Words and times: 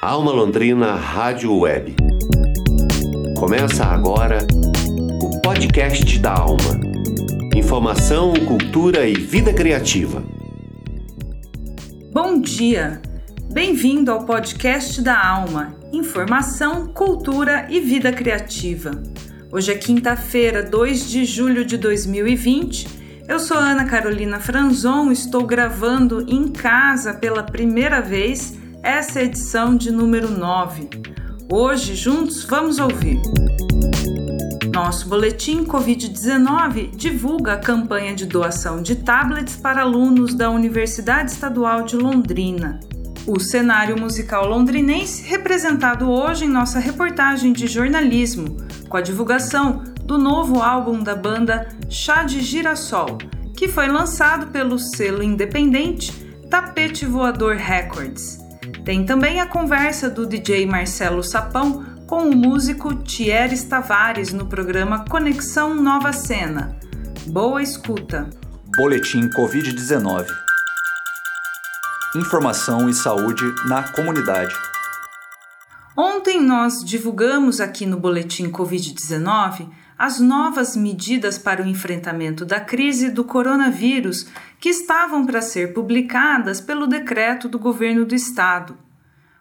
Alma 0.00 0.30
Londrina 0.30 0.94
Rádio 0.94 1.52
Web. 1.58 1.96
Começa 3.36 3.84
agora 3.84 4.46
o 5.20 5.40
podcast 5.40 6.20
da 6.20 6.34
Alma. 6.34 6.78
Informação, 7.52 8.32
cultura 8.46 9.08
e 9.08 9.14
vida 9.14 9.52
criativa. 9.52 10.22
Bom 12.12 12.40
dia! 12.40 13.02
Bem-vindo 13.52 14.12
ao 14.12 14.24
podcast 14.24 15.02
da 15.02 15.20
Alma. 15.20 15.74
Informação, 15.92 16.86
cultura 16.86 17.66
e 17.68 17.80
vida 17.80 18.12
criativa. 18.12 18.92
Hoje 19.50 19.72
é 19.72 19.74
quinta-feira, 19.74 20.62
2 20.62 21.10
de 21.10 21.24
julho 21.24 21.64
de 21.64 21.76
2020. 21.76 22.86
Eu 23.26 23.40
sou 23.40 23.58
Ana 23.58 23.84
Carolina 23.84 24.38
Franzon, 24.38 25.10
estou 25.10 25.44
gravando 25.44 26.24
em 26.28 26.46
casa 26.46 27.14
pela 27.14 27.42
primeira 27.42 28.00
vez 28.00 28.57
essa 28.82 29.18
é 29.18 29.22
a 29.22 29.24
edição 29.24 29.76
de 29.76 29.90
número 29.90 30.30
9. 30.30 30.88
Hoje, 31.50 31.94
juntos, 31.94 32.44
vamos 32.44 32.78
ouvir. 32.78 33.20
Nosso 34.72 35.08
boletim 35.08 35.64
Covid-19 35.64 36.94
divulga 36.94 37.54
a 37.54 37.58
campanha 37.58 38.14
de 38.14 38.26
doação 38.26 38.80
de 38.80 38.96
tablets 38.96 39.56
para 39.56 39.82
alunos 39.82 40.34
da 40.34 40.50
Universidade 40.50 41.32
Estadual 41.32 41.82
de 41.82 41.96
Londrina. 41.96 42.78
O 43.26 43.40
cenário 43.40 43.98
musical 43.98 44.46
londrinense 44.46 45.22
representado 45.22 46.08
hoje 46.08 46.44
em 46.44 46.48
nossa 46.48 46.78
reportagem 46.78 47.52
de 47.52 47.66
jornalismo, 47.66 48.56
com 48.88 48.96
a 48.96 49.02
divulgação 49.02 49.82
do 50.04 50.16
novo 50.16 50.62
álbum 50.62 51.02
da 51.02 51.14
banda 51.14 51.68
Chá 51.90 52.22
de 52.22 52.40
Girassol, 52.40 53.18
que 53.56 53.68
foi 53.68 53.88
lançado 53.88 54.46
pelo 54.52 54.78
selo 54.78 55.22
independente 55.22 56.12
Tapete 56.48 57.04
Voador 57.04 57.56
Records. 57.56 58.37
Tem 58.88 59.04
também 59.04 59.38
a 59.38 59.44
conversa 59.44 60.08
do 60.08 60.24
DJ 60.24 60.64
Marcelo 60.64 61.22
Sapão 61.22 61.84
com 62.06 62.26
o 62.26 62.34
músico 62.34 62.94
Thieres 62.94 63.62
Tavares 63.62 64.32
no 64.32 64.46
programa 64.46 65.04
Conexão 65.04 65.74
Nova 65.74 66.10
Cena. 66.10 66.74
Boa 67.26 67.62
escuta. 67.62 68.30
Boletim 68.78 69.28
Covid-19. 69.28 70.26
Informação 72.16 72.88
e 72.88 72.94
saúde 72.94 73.44
na 73.68 73.92
comunidade. 73.92 74.54
Ontem 75.94 76.40
nós 76.40 76.82
divulgamos 76.82 77.60
aqui 77.60 77.84
no 77.84 77.98
Boletim 77.98 78.50
Covid-19 78.50 79.68
as 79.98 80.20
novas 80.20 80.76
medidas 80.76 81.36
para 81.36 81.60
o 81.60 81.66
enfrentamento 81.66 82.46
da 82.46 82.60
crise 82.60 83.10
do 83.10 83.24
coronavírus 83.24 84.28
que 84.60 84.68
estavam 84.68 85.26
para 85.26 85.42
ser 85.42 85.74
publicadas 85.74 86.60
pelo 86.60 86.86
decreto 86.86 87.48
do 87.48 87.58
governo 87.58 88.04
do 88.04 88.14
estado. 88.14 88.78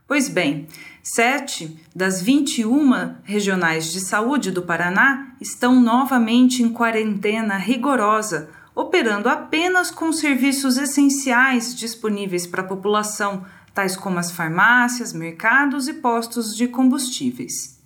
Pois 0.07 0.29
bem, 0.29 0.67
sete 1.03 1.77
das 1.93 2.21
21 2.21 3.15
regionais 3.25 3.91
de 3.91 3.99
saúde 3.99 4.51
do 4.51 4.61
Paraná 4.61 5.33
estão 5.41 5.81
novamente 5.81 6.63
em 6.63 6.69
quarentena 6.69 7.57
rigorosa, 7.57 8.49
operando 8.73 9.27
apenas 9.27 9.91
com 9.91 10.13
serviços 10.13 10.77
essenciais 10.77 11.75
disponíveis 11.75 12.47
para 12.47 12.61
a 12.61 12.67
população, 12.67 13.43
tais 13.73 13.97
como 13.97 14.17
as 14.17 14.31
farmácias, 14.31 15.11
mercados 15.11 15.89
e 15.89 15.95
postos 15.95 16.55
de 16.55 16.69
combustíveis. 16.69 17.77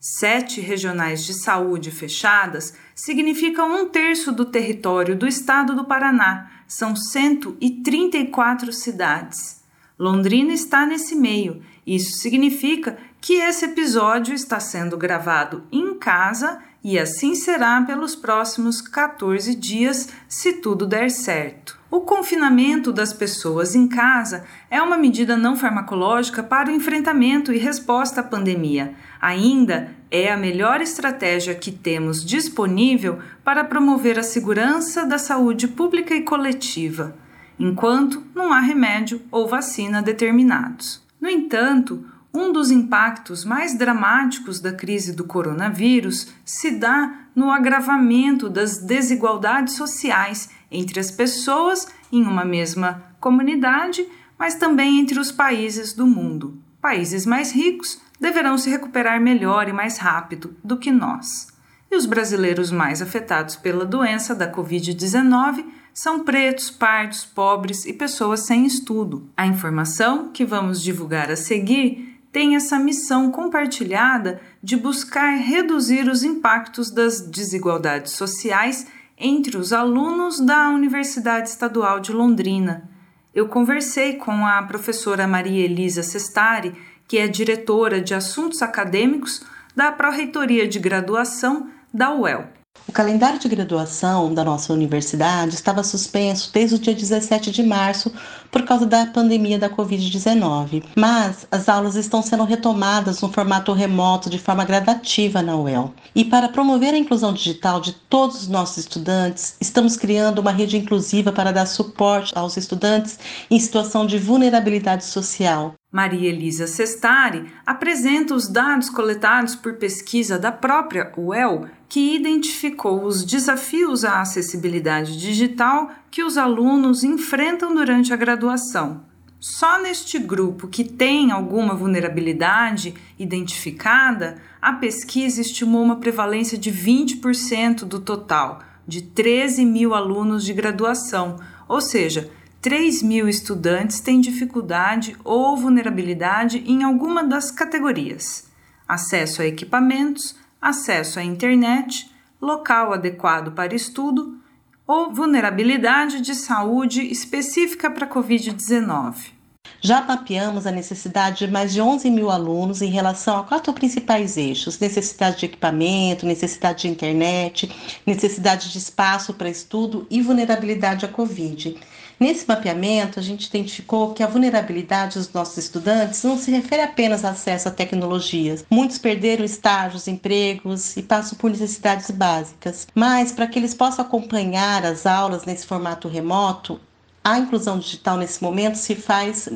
Sete 0.00 0.62
regionais 0.62 1.26
de 1.26 1.34
saúde 1.34 1.90
fechadas 1.90 2.72
significa 2.94 3.62
um 3.64 3.86
terço 3.86 4.32
do 4.32 4.46
território 4.46 5.14
do 5.14 5.26
estado 5.26 5.74
do 5.76 5.84
Paraná, 5.84 6.50
são 6.66 6.96
134 6.96 8.72
cidades. 8.72 9.55
Londrina 9.98 10.52
está 10.52 10.84
nesse 10.84 11.14
meio. 11.14 11.62
Isso 11.86 12.18
significa 12.18 12.98
que 13.20 13.34
esse 13.34 13.64
episódio 13.64 14.34
está 14.34 14.60
sendo 14.60 14.96
gravado 14.96 15.64
em 15.72 15.94
casa 15.94 16.60
e 16.84 16.98
assim 16.98 17.34
será 17.34 17.80
pelos 17.82 18.14
próximos 18.14 18.80
14 18.80 19.54
dias, 19.54 20.08
se 20.28 20.52
tudo 20.52 20.86
der 20.86 21.10
certo. 21.10 21.76
O 21.90 22.02
confinamento 22.02 22.92
das 22.92 23.12
pessoas 23.12 23.74
em 23.74 23.88
casa 23.88 24.44
é 24.70 24.80
uma 24.82 24.98
medida 24.98 25.36
não 25.36 25.56
farmacológica 25.56 26.42
para 26.42 26.68
o 26.68 26.72
enfrentamento 26.72 27.52
e 27.52 27.58
resposta 27.58 28.20
à 28.20 28.24
pandemia. 28.24 28.94
Ainda 29.20 29.96
é 30.10 30.30
a 30.30 30.36
melhor 30.36 30.80
estratégia 30.80 31.54
que 31.54 31.72
temos 31.72 32.24
disponível 32.24 33.18
para 33.42 33.64
promover 33.64 34.18
a 34.18 34.22
segurança 34.22 35.06
da 35.06 35.18
saúde 35.18 35.66
pública 35.66 36.14
e 36.14 36.22
coletiva, 36.22 37.16
enquanto 37.58 38.22
não 38.34 38.52
há 38.52 38.60
remédio 38.60 39.22
ou 39.30 39.48
vacina 39.48 40.02
determinados. 40.02 41.02
No 41.20 41.28
entanto, 41.28 42.04
um 42.32 42.52
dos 42.52 42.70
impactos 42.70 43.44
mais 43.44 43.76
dramáticos 43.76 44.60
da 44.60 44.72
crise 44.72 45.14
do 45.14 45.24
coronavírus 45.24 46.28
se 46.44 46.70
dá 46.70 47.26
no 47.34 47.50
agravamento 47.50 48.48
das 48.48 48.78
desigualdades 48.78 49.74
sociais 49.74 50.50
entre 50.70 51.00
as 51.00 51.10
pessoas 51.10 51.88
em 52.12 52.22
uma 52.22 52.44
mesma 52.44 53.02
comunidade, 53.20 54.06
mas 54.38 54.54
também 54.54 55.00
entre 55.00 55.18
os 55.18 55.32
países 55.32 55.92
do 55.92 56.06
mundo. 56.06 56.60
Países 56.80 57.24
mais 57.24 57.52
ricos 57.52 58.00
deverão 58.20 58.56
se 58.58 58.70
recuperar 58.70 59.20
melhor 59.20 59.68
e 59.68 59.72
mais 59.72 59.98
rápido 59.98 60.54
do 60.62 60.76
que 60.76 60.90
nós. 60.90 61.48
E 61.90 61.96
os 61.96 62.06
brasileiros 62.06 62.70
mais 62.70 63.00
afetados 63.00 63.56
pela 63.56 63.84
doença 63.84 64.34
da 64.34 64.50
Covid-19 64.52 65.64
são 65.94 66.24
pretos, 66.24 66.70
pardos, 66.70 67.24
pobres 67.24 67.86
e 67.86 67.92
pessoas 67.92 68.40
sem 68.40 68.66
estudo. 68.66 69.30
A 69.36 69.46
informação 69.46 70.30
que 70.30 70.44
vamos 70.44 70.82
divulgar 70.82 71.30
a 71.30 71.36
seguir 71.36 72.20
tem 72.30 72.54
essa 72.54 72.78
missão 72.78 73.30
compartilhada 73.30 74.40
de 74.62 74.76
buscar 74.76 75.36
reduzir 75.36 76.06
os 76.06 76.22
impactos 76.22 76.90
das 76.90 77.20
desigualdades 77.20 78.12
sociais 78.12 78.86
entre 79.16 79.56
os 79.56 79.72
alunos 79.72 80.38
da 80.38 80.68
Universidade 80.68 81.48
Estadual 81.48 81.98
de 81.98 82.12
Londrina. 82.12 82.90
Eu 83.34 83.48
conversei 83.48 84.14
com 84.14 84.46
a 84.46 84.62
professora 84.64 85.26
Maria 85.26 85.64
Elisa 85.64 86.02
Sestari, 86.02 86.74
que 87.08 87.16
é 87.16 87.26
diretora 87.26 88.02
de 88.02 88.12
assuntos 88.12 88.60
acadêmicos 88.60 89.42
da 89.74 89.90
Pró-Reitoria 89.92 90.68
de 90.68 90.78
Graduação 90.78 91.70
da 91.96 92.12
UEL. 92.14 92.44
O 92.86 92.92
calendário 92.92 93.38
de 93.38 93.48
graduação 93.48 94.32
da 94.32 94.44
nossa 94.44 94.72
universidade 94.72 95.54
estava 95.54 95.82
suspenso 95.82 96.50
desde 96.52 96.76
o 96.76 96.78
dia 96.78 96.94
17 96.94 97.50
de 97.50 97.62
março 97.62 98.12
por 98.52 98.64
causa 98.64 98.86
da 98.86 99.06
pandemia 99.06 99.58
da 99.58 99.70
Covid-19, 99.70 100.84
mas 100.94 101.46
as 101.50 101.68
aulas 101.68 101.96
estão 101.96 102.22
sendo 102.22 102.44
retomadas 102.44 103.20
no 103.22 103.32
formato 103.32 103.72
remoto 103.72 104.28
de 104.28 104.38
forma 104.38 104.64
gradativa 104.64 105.42
na 105.42 105.56
UEL. 105.56 105.94
E 106.14 106.24
para 106.24 106.50
promover 106.50 106.92
a 106.92 106.98
inclusão 106.98 107.32
digital 107.32 107.80
de 107.80 107.92
todos 107.92 108.42
os 108.42 108.48
nossos 108.48 108.76
estudantes, 108.76 109.56
estamos 109.58 109.96
criando 109.96 110.38
uma 110.40 110.52
rede 110.52 110.76
inclusiva 110.76 111.32
para 111.32 111.52
dar 111.52 111.66
suporte 111.66 112.32
aos 112.36 112.56
estudantes 112.56 113.18
em 113.50 113.58
situação 113.58 114.06
de 114.06 114.18
vulnerabilidade 114.18 115.04
social, 115.04 115.74
Maria 115.96 116.28
Elisa 116.28 116.66
Sestari 116.66 117.46
apresenta 117.64 118.34
os 118.34 118.48
dados 118.48 118.90
coletados 118.90 119.56
por 119.56 119.76
pesquisa 119.76 120.38
da 120.38 120.52
própria 120.52 121.10
UEL, 121.16 121.70
que 121.88 122.14
identificou 122.14 123.02
os 123.02 123.24
desafios 123.24 124.04
à 124.04 124.20
acessibilidade 124.20 125.18
digital 125.18 125.90
que 126.10 126.22
os 126.22 126.36
alunos 126.36 127.02
enfrentam 127.02 127.74
durante 127.74 128.12
a 128.12 128.16
graduação. 128.16 129.04
Só 129.40 129.80
neste 129.80 130.18
grupo 130.18 130.68
que 130.68 130.84
tem 130.84 131.30
alguma 131.30 131.74
vulnerabilidade 131.74 132.92
identificada, 133.18 134.36
a 134.60 134.74
pesquisa 134.74 135.40
estimou 135.40 135.82
uma 135.82 135.96
prevalência 135.96 136.58
de 136.58 136.70
20% 136.70 137.86
do 137.86 138.00
total, 138.00 138.60
de 138.86 139.00
13 139.00 139.64
mil 139.64 139.94
alunos 139.94 140.44
de 140.44 140.52
graduação, 140.52 141.38
ou 141.66 141.80
seja, 141.80 142.30
3 142.60 143.02
mil 143.02 143.28
estudantes 143.28 144.00
têm 144.00 144.20
dificuldade 144.20 145.16
ou 145.24 145.56
vulnerabilidade 145.56 146.62
em 146.66 146.82
alguma 146.82 147.22
das 147.22 147.50
categorias: 147.50 148.48
acesso 148.88 149.42
a 149.42 149.46
equipamentos, 149.46 150.36
acesso 150.60 151.18
à 151.18 151.22
internet, 151.22 152.10
local 152.40 152.92
adequado 152.92 153.52
para 153.52 153.74
estudo 153.74 154.38
ou 154.86 155.12
vulnerabilidade 155.12 156.20
de 156.20 156.34
saúde 156.34 157.02
específica 157.02 157.90
para 157.90 158.06
a 158.06 158.08
Covid-19. 158.08 159.36
Já 159.80 160.00
mapeamos 160.02 160.66
a 160.66 160.70
necessidade 160.70 161.46
de 161.46 161.52
mais 161.52 161.72
de 161.72 161.80
11 161.80 162.10
mil 162.10 162.30
alunos 162.30 162.82
em 162.82 162.90
relação 162.90 163.38
a 163.38 163.44
quatro 163.44 163.72
principais 163.72 164.36
eixos: 164.36 164.78
necessidade 164.78 165.38
de 165.38 165.46
equipamento, 165.46 166.26
necessidade 166.26 166.82
de 166.82 166.88
internet, 166.88 167.70
necessidade 168.06 168.70
de 168.70 168.78
espaço 168.78 169.34
para 169.34 169.50
estudo 169.50 170.06
e 170.10 170.22
vulnerabilidade 170.22 171.04
à 171.04 171.08
Covid. 171.08 171.76
Nesse 172.18 172.48
mapeamento, 172.48 173.20
a 173.20 173.22
gente 173.22 173.44
identificou 173.44 174.14
que 174.14 174.22
a 174.22 174.26
vulnerabilidade 174.26 175.18
dos 175.18 175.30
nossos 175.32 175.58
estudantes 175.58 176.22
não 176.22 176.38
se 176.38 176.50
refere 176.50 176.82
apenas 176.82 177.24
ao 177.24 177.32
acesso 177.32 177.68
a 177.68 177.70
tecnologias. 177.70 178.64
Muitos 178.70 178.96
perderam 178.96 179.44
estágios, 179.44 180.08
empregos 180.08 180.96
e 180.96 181.02
passam 181.02 181.36
por 181.36 181.50
necessidades 181.50 182.10
básicas. 182.10 182.86
Mas, 182.94 183.32
para 183.32 183.46
que 183.46 183.58
eles 183.58 183.74
possam 183.74 184.04
acompanhar 184.04 184.86
as 184.86 185.04
aulas 185.04 185.44
nesse 185.44 185.66
formato 185.66 186.08
remoto, 186.08 186.80
a 187.22 187.38
inclusão 187.38 187.78
digital 187.78 188.16
nesse 188.16 188.42
momento 188.42 188.76
se 188.76 188.94
faz 188.94 189.48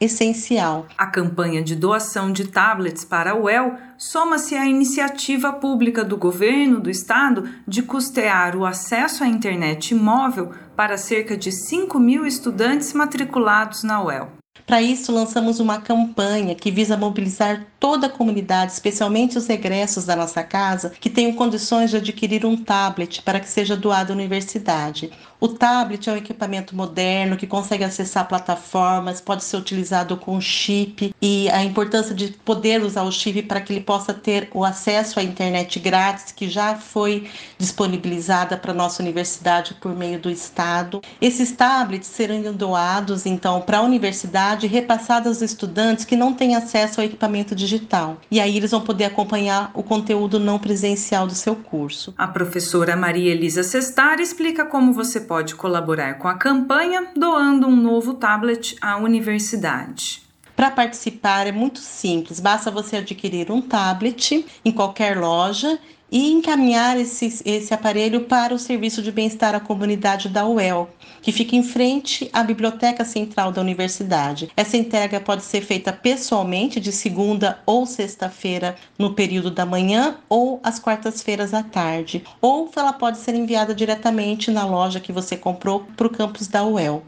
essencial. 0.00 0.86
A 0.96 1.06
campanha 1.06 1.62
de 1.62 1.74
doação 1.74 2.32
de 2.32 2.48
tablets 2.48 3.04
para 3.04 3.32
a 3.32 3.34
UEL 3.34 3.74
soma-se 3.98 4.54
à 4.54 4.66
iniciativa 4.66 5.52
pública 5.52 6.04
do 6.04 6.16
governo 6.16 6.80
do 6.80 6.90
estado 6.90 7.48
de 7.66 7.82
custear 7.82 8.56
o 8.56 8.64
acesso 8.64 9.24
à 9.24 9.26
internet 9.26 9.94
móvel 9.94 10.52
para 10.76 10.98
cerca 10.98 11.36
de 11.36 11.50
5 11.50 11.98
mil 11.98 12.26
estudantes 12.26 12.92
matriculados 12.92 13.82
na 13.82 14.02
UEL. 14.02 14.30
Para 14.66 14.82
isso, 14.82 15.12
lançamos 15.12 15.60
uma 15.60 15.80
campanha 15.80 16.52
que 16.52 16.72
visa 16.72 16.96
mobilizar 16.96 17.64
toda 17.78 18.08
a 18.08 18.10
comunidade, 18.10 18.72
especialmente 18.72 19.38
os 19.38 19.48
egressos 19.48 20.04
da 20.04 20.16
nossa 20.16 20.42
casa, 20.42 20.92
que 21.00 21.08
tenham 21.08 21.32
condições 21.34 21.90
de 21.90 21.98
adquirir 21.98 22.44
um 22.44 22.56
tablet 22.56 23.22
para 23.22 23.38
que 23.38 23.48
seja 23.48 23.76
doado 23.76 24.12
à 24.12 24.16
universidade. 24.16 25.12
O 25.38 25.48
tablet 25.48 26.08
é 26.08 26.12
um 26.12 26.16
equipamento 26.16 26.74
moderno 26.74 27.36
que 27.36 27.46
consegue 27.46 27.84
acessar 27.84 28.26
plataformas, 28.26 29.20
pode 29.20 29.44
ser 29.44 29.56
utilizado 29.56 30.16
com 30.16 30.40
chip 30.40 31.14
e 31.20 31.48
a 31.50 31.62
importância 31.62 32.14
de 32.14 32.28
poder 32.28 32.82
usar 32.82 33.02
o 33.02 33.12
chip 33.12 33.42
para 33.42 33.60
que 33.60 33.72
ele 33.72 33.82
possa 33.82 34.14
ter 34.14 34.48
o 34.54 34.64
acesso 34.64 35.20
à 35.20 35.22
internet 35.22 35.78
grátis 35.78 36.32
que 36.32 36.48
já 36.48 36.76
foi 36.76 37.28
disponibilizada 37.58 38.56
para 38.56 38.72
nossa 38.72 39.02
universidade 39.02 39.74
por 39.74 39.94
meio 39.94 40.18
do 40.18 40.30
estado. 40.30 41.02
Esses 41.20 41.52
tablets 41.52 42.08
serão 42.08 42.36
doados 42.52 43.26
então 43.26 43.60
para 43.60 43.78
a 43.78 43.82
universidade 43.82 44.66
repassados 44.66 45.28
aos 45.28 45.42
estudantes 45.42 46.04
que 46.04 46.16
não 46.16 46.32
têm 46.32 46.54
acesso 46.54 47.00
ao 47.00 47.06
equipamento 47.06 47.54
digital. 47.54 48.16
E 48.30 48.40
aí 48.40 48.56
eles 48.56 48.70
vão 48.70 48.80
poder 48.80 49.04
acompanhar 49.04 49.70
o 49.74 49.82
conteúdo 49.82 50.38
não 50.38 50.58
presencial 50.58 51.26
do 51.26 51.34
seu 51.34 51.54
curso. 51.54 52.14
A 52.16 52.26
professora 52.26 52.96
Maria 52.96 53.32
Elisa 53.32 53.62
Sestar 53.62 54.18
explica 54.20 54.64
como 54.64 54.92
você 54.92 55.25
pode 55.26 55.54
colaborar 55.54 56.18
com 56.18 56.28
a 56.28 56.34
campanha 56.34 57.08
doando 57.16 57.66
um 57.66 57.76
novo 57.76 58.14
tablet 58.14 58.76
à 58.80 58.96
universidade. 58.96 60.25
Para 60.56 60.70
participar 60.70 61.46
é 61.46 61.52
muito 61.52 61.80
simples, 61.80 62.40
basta 62.40 62.70
você 62.70 62.96
adquirir 62.96 63.52
um 63.52 63.60
tablet 63.60 64.46
em 64.64 64.72
qualquer 64.72 65.18
loja 65.18 65.78
e 66.10 66.32
encaminhar 66.32 66.98
esse, 66.98 67.42
esse 67.44 67.74
aparelho 67.74 68.22
para 68.22 68.54
o 68.54 68.58
Serviço 68.58 69.02
de 69.02 69.12
Bem-Estar 69.12 69.54
à 69.54 69.60
Comunidade 69.60 70.30
da 70.30 70.46
UEL, 70.46 70.88
que 71.20 71.30
fica 71.30 71.54
em 71.54 71.62
frente 71.62 72.30
à 72.32 72.42
Biblioteca 72.42 73.04
Central 73.04 73.52
da 73.52 73.60
Universidade. 73.60 74.50
Essa 74.56 74.78
entrega 74.78 75.20
pode 75.20 75.42
ser 75.42 75.60
feita 75.60 75.92
pessoalmente 75.92 76.80
de 76.80 76.90
segunda 76.90 77.58
ou 77.66 77.84
sexta-feira 77.84 78.76
no 78.98 79.12
período 79.12 79.50
da 79.50 79.66
manhã 79.66 80.16
ou 80.26 80.58
às 80.62 80.78
quartas-feiras 80.78 81.52
à 81.52 81.62
tarde, 81.62 82.24
ou 82.40 82.70
ela 82.74 82.94
pode 82.94 83.18
ser 83.18 83.34
enviada 83.34 83.74
diretamente 83.74 84.50
na 84.50 84.64
loja 84.64 85.00
que 85.00 85.12
você 85.12 85.36
comprou 85.36 85.84
para 85.96 86.06
o 86.06 86.10
campus 86.10 86.46
da 86.46 86.64
UEL. 86.64 87.02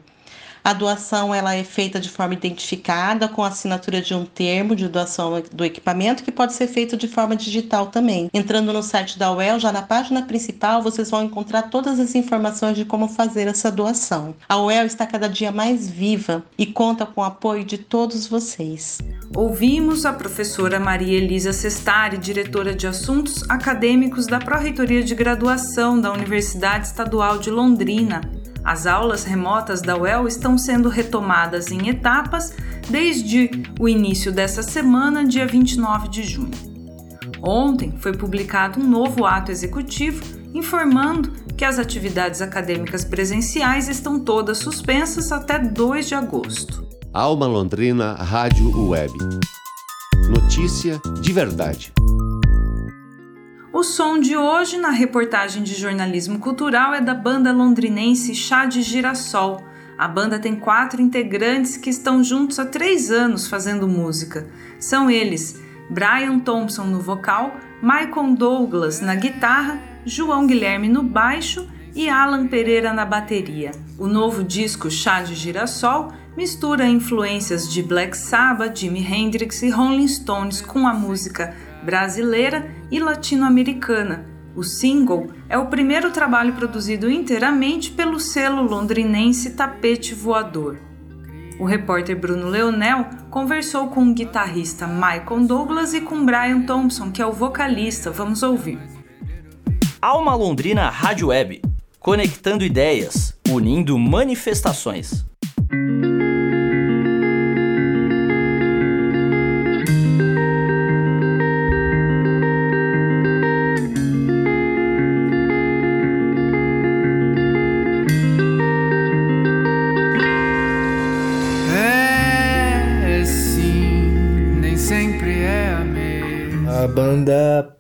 A 0.63 0.73
doação 0.73 1.35
ela 1.35 1.55
é 1.55 1.65
feita 1.65 2.01
de 2.01 2.09
forma 2.09 2.35
identificada 2.35 3.29
com 3.29 3.43
a 3.43 3.49
assinatura 3.49 4.01
de 4.01 4.15
um 4.15 4.25
termo 4.25 4.75
de 4.75 4.89
doação 4.89 5.43
do 5.53 5.65
equipamento 5.65 6.23
que 6.23 6.33
pode 6.33 6.53
ser 6.53 6.67
feito 6.67 6.97
de 6.97 7.09
forma 7.09 7.37
digital 7.37 7.87
também. 7.87 8.31
Entrando 8.33 8.73
no 8.73 8.83
site 8.83 9.19
da 9.19 9.33
UEL, 9.33 9.59
já 9.59 9.73
na 9.73 9.83
página 9.83 10.23
principal, 10.23 10.83
vocês 10.83 11.11
vão 11.11 11.25
encontrar 11.25 11.63
todas 11.63 11.99
as 11.99 12.15
informações 12.15 12.77
de 12.77 12.85
como 12.85 13.09
fazer 13.09 13.49
essa 13.49 13.71
doação. 13.71 14.35
A 14.49 14.61
UEL 14.61 14.87
está 14.87 15.07
cada 15.07 15.29
dia 15.29 15.53
mais 15.53 15.89
viva 15.89 16.45
e 16.57 16.67
conta 16.67 17.07
com 17.07 17.21
o 17.21 17.25
apoio 17.25 17.65
de 17.65 17.79
todos 17.79 18.27
vocês. 18.27 18.99
Ouvimos 19.35 20.07
a 20.07 20.13
professora 20.13 20.81
Maria 20.81 21.17
Elisa 21.17 21.53
Sestari, 21.53 22.19
diretora 22.19 22.75
de 22.75 22.87
Assuntos 22.87 23.43
Acadêmicos 23.49 24.27
da 24.27 24.39
Pró-Reitoria 24.39 25.03
de 25.03 25.15
Graduação 25.15 26.01
da 26.01 26.13
Universidade 26.13 26.87
Estadual 26.87 27.39
de 27.39 27.51
Londrina. 27.51 28.21
As 28.65 28.87
aulas 28.87 29.25
remotas 29.25 29.81
da 29.81 29.97
UEL 29.97 30.27
estão 30.27 30.59
sendo 30.59 30.89
retomadas 30.89 31.71
em 31.71 31.89
etapas 31.89 32.55
desde 32.89 33.51
o 33.79 33.89
início 33.89 34.33
dessa 34.33 34.63
semana, 34.63 35.25
dia 35.25 35.47
29 35.47 36.09
de 36.09 36.23
junho. 36.23 36.51
Ontem 37.43 37.95
foi 37.99 38.13
publicado 38.13 38.81
um 38.81 38.89
novo 38.89 39.25
ato 39.25 39.51
executivo 39.51 40.23
informando 40.55 41.33
que 41.57 41.65
as 41.65 41.79
atividades 41.79 42.41
acadêmicas 42.41 43.05
presenciais 43.05 43.89
estão 43.89 44.21
todas 44.21 44.59
suspensas 44.59 45.33
até 45.33 45.59
2 45.59 46.09
de 46.09 46.15
agosto. 46.15 46.87
Alma 47.13 47.47
Londrina 47.47 48.15
Rádio 48.15 48.89
Web. 48.89 49.13
Notícia 50.31 51.01
de 51.21 51.33
verdade. 51.33 51.93
O 53.71 53.83
som 53.83 54.19
de 54.19 54.35
hoje 54.35 54.79
na 54.79 54.89
reportagem 54.89 55.63
de 55.63 55.75
jornalismo 55.75 56.39
cultural 56.39 56.95
é 56.95 57.03
da 57.03 57.13
banda 57.13 57.53
londrinense 57.53 58.35
Chá 58.35 58.65
de 58.65 58.81
Girassol. 58.81 59.63
A 59.99 60.09
banda 60.09 60.39
tem 60.39 60.57
quatro 60.57 61.03
integrantes 61.03 61.77
que 61.77 61.91
estão 61.91 62.25
juntos 62.25 62.59
há 62.59 62.65
três 62.65 63.11
anos 63.11 63.47
fazendo 63.47 63.87
música. 63.87 64.47
São 64.81 65.11
eles 65.11 65.61
Brian 65.91 66.39
Thompson 66.39 66.85
no 66.85 67.01
vocal, 67.01 67.59
Michael 67.83 68.35
Douglas 68.37 69.03
na 69.03 69.15
guitarra, 69.15 69.79
João 70.03 70.47
Guilherme 70.47 70.89
no 70.89 71.03
baixo 71.03 71.69
e 71.95 72.09
Alan 72.09 72.47
Pereira 72.47 72.95
na 72.95 73.05
bateria. 73.05 73.73
O 73.99 74.07
novo 74.07 74.43
disco 74.43 74.91
Chá 74.91 75.21
de 75.21 75.35
Girassol 75.35 76.11
mistura 76.35 76.87
influências 76.87 77.71
de 77.71 77.83
Black 77.83 78.17
Sabbath, 78.17 78.79
Jimi 78.79 79.05
Hendrix 79.05 79.61
e 79.63 79.69
Rolling 79.69 80.09
Stones 80.09 80.63
com 80.63 80.87
a 80.87 80.95
música 80.95 81.55
brasileira 81.83 82.69
e 82.91 82.99
latino-americana. 82.99 84.27
O 84.55 84.63
single 84.63 85.29
é 85.49 85.57
o 85.57 85.67
primeiro 85.67 86.11
trabalho 86.11 86.55
produzido 86.55 87.11
inteiramente 87.11 87.91
pelo 87.91 88.19
selo 88.19 88.63
londrinense 88.63 89.51
Tapete 89.51 90.15
Voador. 90.15 90.79
O 91.61 91.65
repórter 91.65 92.19
Bruno 92.19 92.49
Leonel 92.49 93.07
conversou 93.31 93.89
com 93.89 94.09
o 94.09 94.15
guitarrista 94.15 94.87
Michael 94.87 95.47
Douglas 95.47 95.93
e 95.93 96.01
com 96.01 96.25
Brian 96.25 96.63
Thompson, 96.63 97.11
que 97.11 97.21
é 97.21 97.27
o 97.27 97.33
vocalista. 97.33 98.11
Vamos 98.11 98.43
ouvir. 98.43 98.79
Alma 100.01 100.35
Londrina 100.35 100.89
Rádio 100.89 101.29
Web, 101.29 101.61
conectando 101.99 102.65
ideias, 102.65 103.37
unindo 103.49 103.99
manifestações. 103.99 105.28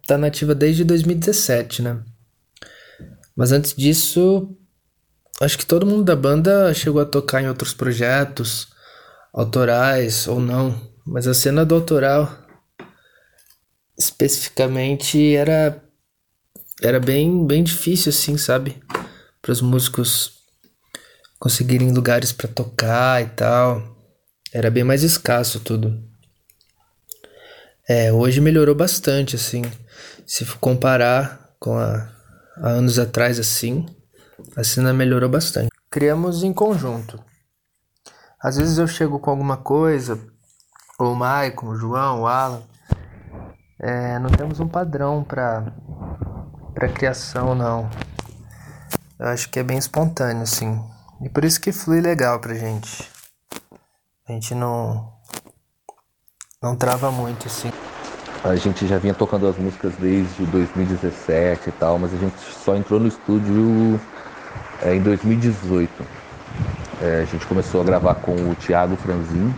Banda 0.08 0.14
tá 0.14 0.18
nativa 0.18 0.54
desde 0.54 0.84
2017, 0.84 1.82
né? 1.82 2.02
Mas 3.36 3.52
antes 3.52 3.74
disso, 3.74 4.56
acho 5.40 5.58
que 5.58 5.66
todo 5.66 5.86
mundo 5.86 6.02
da 6.02 6.16
banda 6.16 6.72
chegou 6.72 7.02
a 7.02 7.04
tocar 7.04 7.42
em 7.42 7.48
outros 7.48 7.74
projetos, 7.74 8.68
autorais 9.32 10.26
ou 10.26 10.40
não. 10.40 10.80
Mas 11.06 11.26
a 11.26 11.34
cena 11.34 11.64
do 11.64 11.74
autoral, 11.74 12.46
especificamente, 13.98 15.34
era, 15.34 15.82
era 16.82 16.98
bem, 16.98 17.46
bem 17.46 17.62
difícil, 17.62 18.10
assim, 18.10 18.38
sabe? 18.38 18.82
Para 19.42 19.52
os 19.52 19.60
músicos 19.60 20.38
conseguirem 21.38 21.92
lugares 21.92 22.32
para 22.32 22.48
tocar 22.48 23.22
e 23.22 23.26
tal. 23.26 23.96
Era 24.52 24.70
bem 24.70 24.84
mais 24.84 25.02
escasso 25.02 25.60
tudo. 25.60 26.02
É, 27.88 28.12
hoje 28.12 28.38
melhorou 28.38 28.74
bastante, 28.74 29.34
assim. 29.34 29.62
Se 30.26 30.44
comparar 30.56 31.54
com 31.58 31.78
a, 31.78 32.06
há 32.58 32.68
anos 32.68 32.98
atrás, 32.98 33.38
assim, 33.38 33.86
a 34.54 34.62
cena 34.62 34.92
melhorou 34.92 35.30
bastante. 35.30 35.70
Criamos 35.90 36.42
em 36.42 36.52
conjunto. 36.52 37.18
Às 38.38 38.58
vezes 38.58 38.76
eu 38.76 38.86
chego 38.86 39.18
com 39.18 39.30
alguma 39.30 39.56
coisa, 39.56 40.20
ou 40.98 41.12
o 41.12 41.16
Maicon, 41.16 41.68
o 41.68 41.76
João, 41.76 42.22
o 42.22 42.26
Alan. 42.26 42.62
É, 43.80 44.18
não 44.18 44.28
temos 44.30 44.60
um 44.60 44.68
padrão 44.68 45.24
para 45.24 45.72
para 46.74 46.88
criação, 46.90 47.54
não. 47.54 47.90
Eu 49.18 49.26
acho 49.28 49.48
que 49.48 49.58
é 49.58 49.64
bem 49.64 49.78
espontâneo, 49.78 50.42
assim. 50.42 50.78
E 51.22 51.28
por 51.28 51.44
isso 51.44 51.60
que 51.60 51.72
flui 51.72 52.00
legal 52.00 52.38
pra 52.38 52.54
gente. 52.54 53.10
A 54.28 54.32
gente 54.32 54.54
não 54.54 55.17
não 56.62 56.74
trava 56.74 57.10
muito, 57.10 57.46
assim. 57.46 57.70
A 58.42 58.56
gente 58.56 58.86
já 58.86 58.98
vinha 58.98 59.14
tocando 59.14 59.46
as 59.46 59.56
músicas 59.56 59.92
desde 59.96 60.44
2017 60.46 61.68
e 61.68 61.72
tal, 61.72 61.98
mas 61.98 62.12
a 62.12 62.16
gente 62.16 62.38
só 62.38 62.74
entrou 62.74 62.98
no 62.98 63.08
estúdio 63.08 64.00
é, 64.82 64.94
em 64.94 65.00
2018. 65.00 65.90
É, 67.00 67.20
a 67.22 67.24
gente 67.24 67.46
começou 67.46 67.80
a 67.80 67.84
gravar 67.84 68.16
com 68.16 68.32
o 68.32 68.54
Thiago 68.56 68.96
Franzin. 68.96 69.54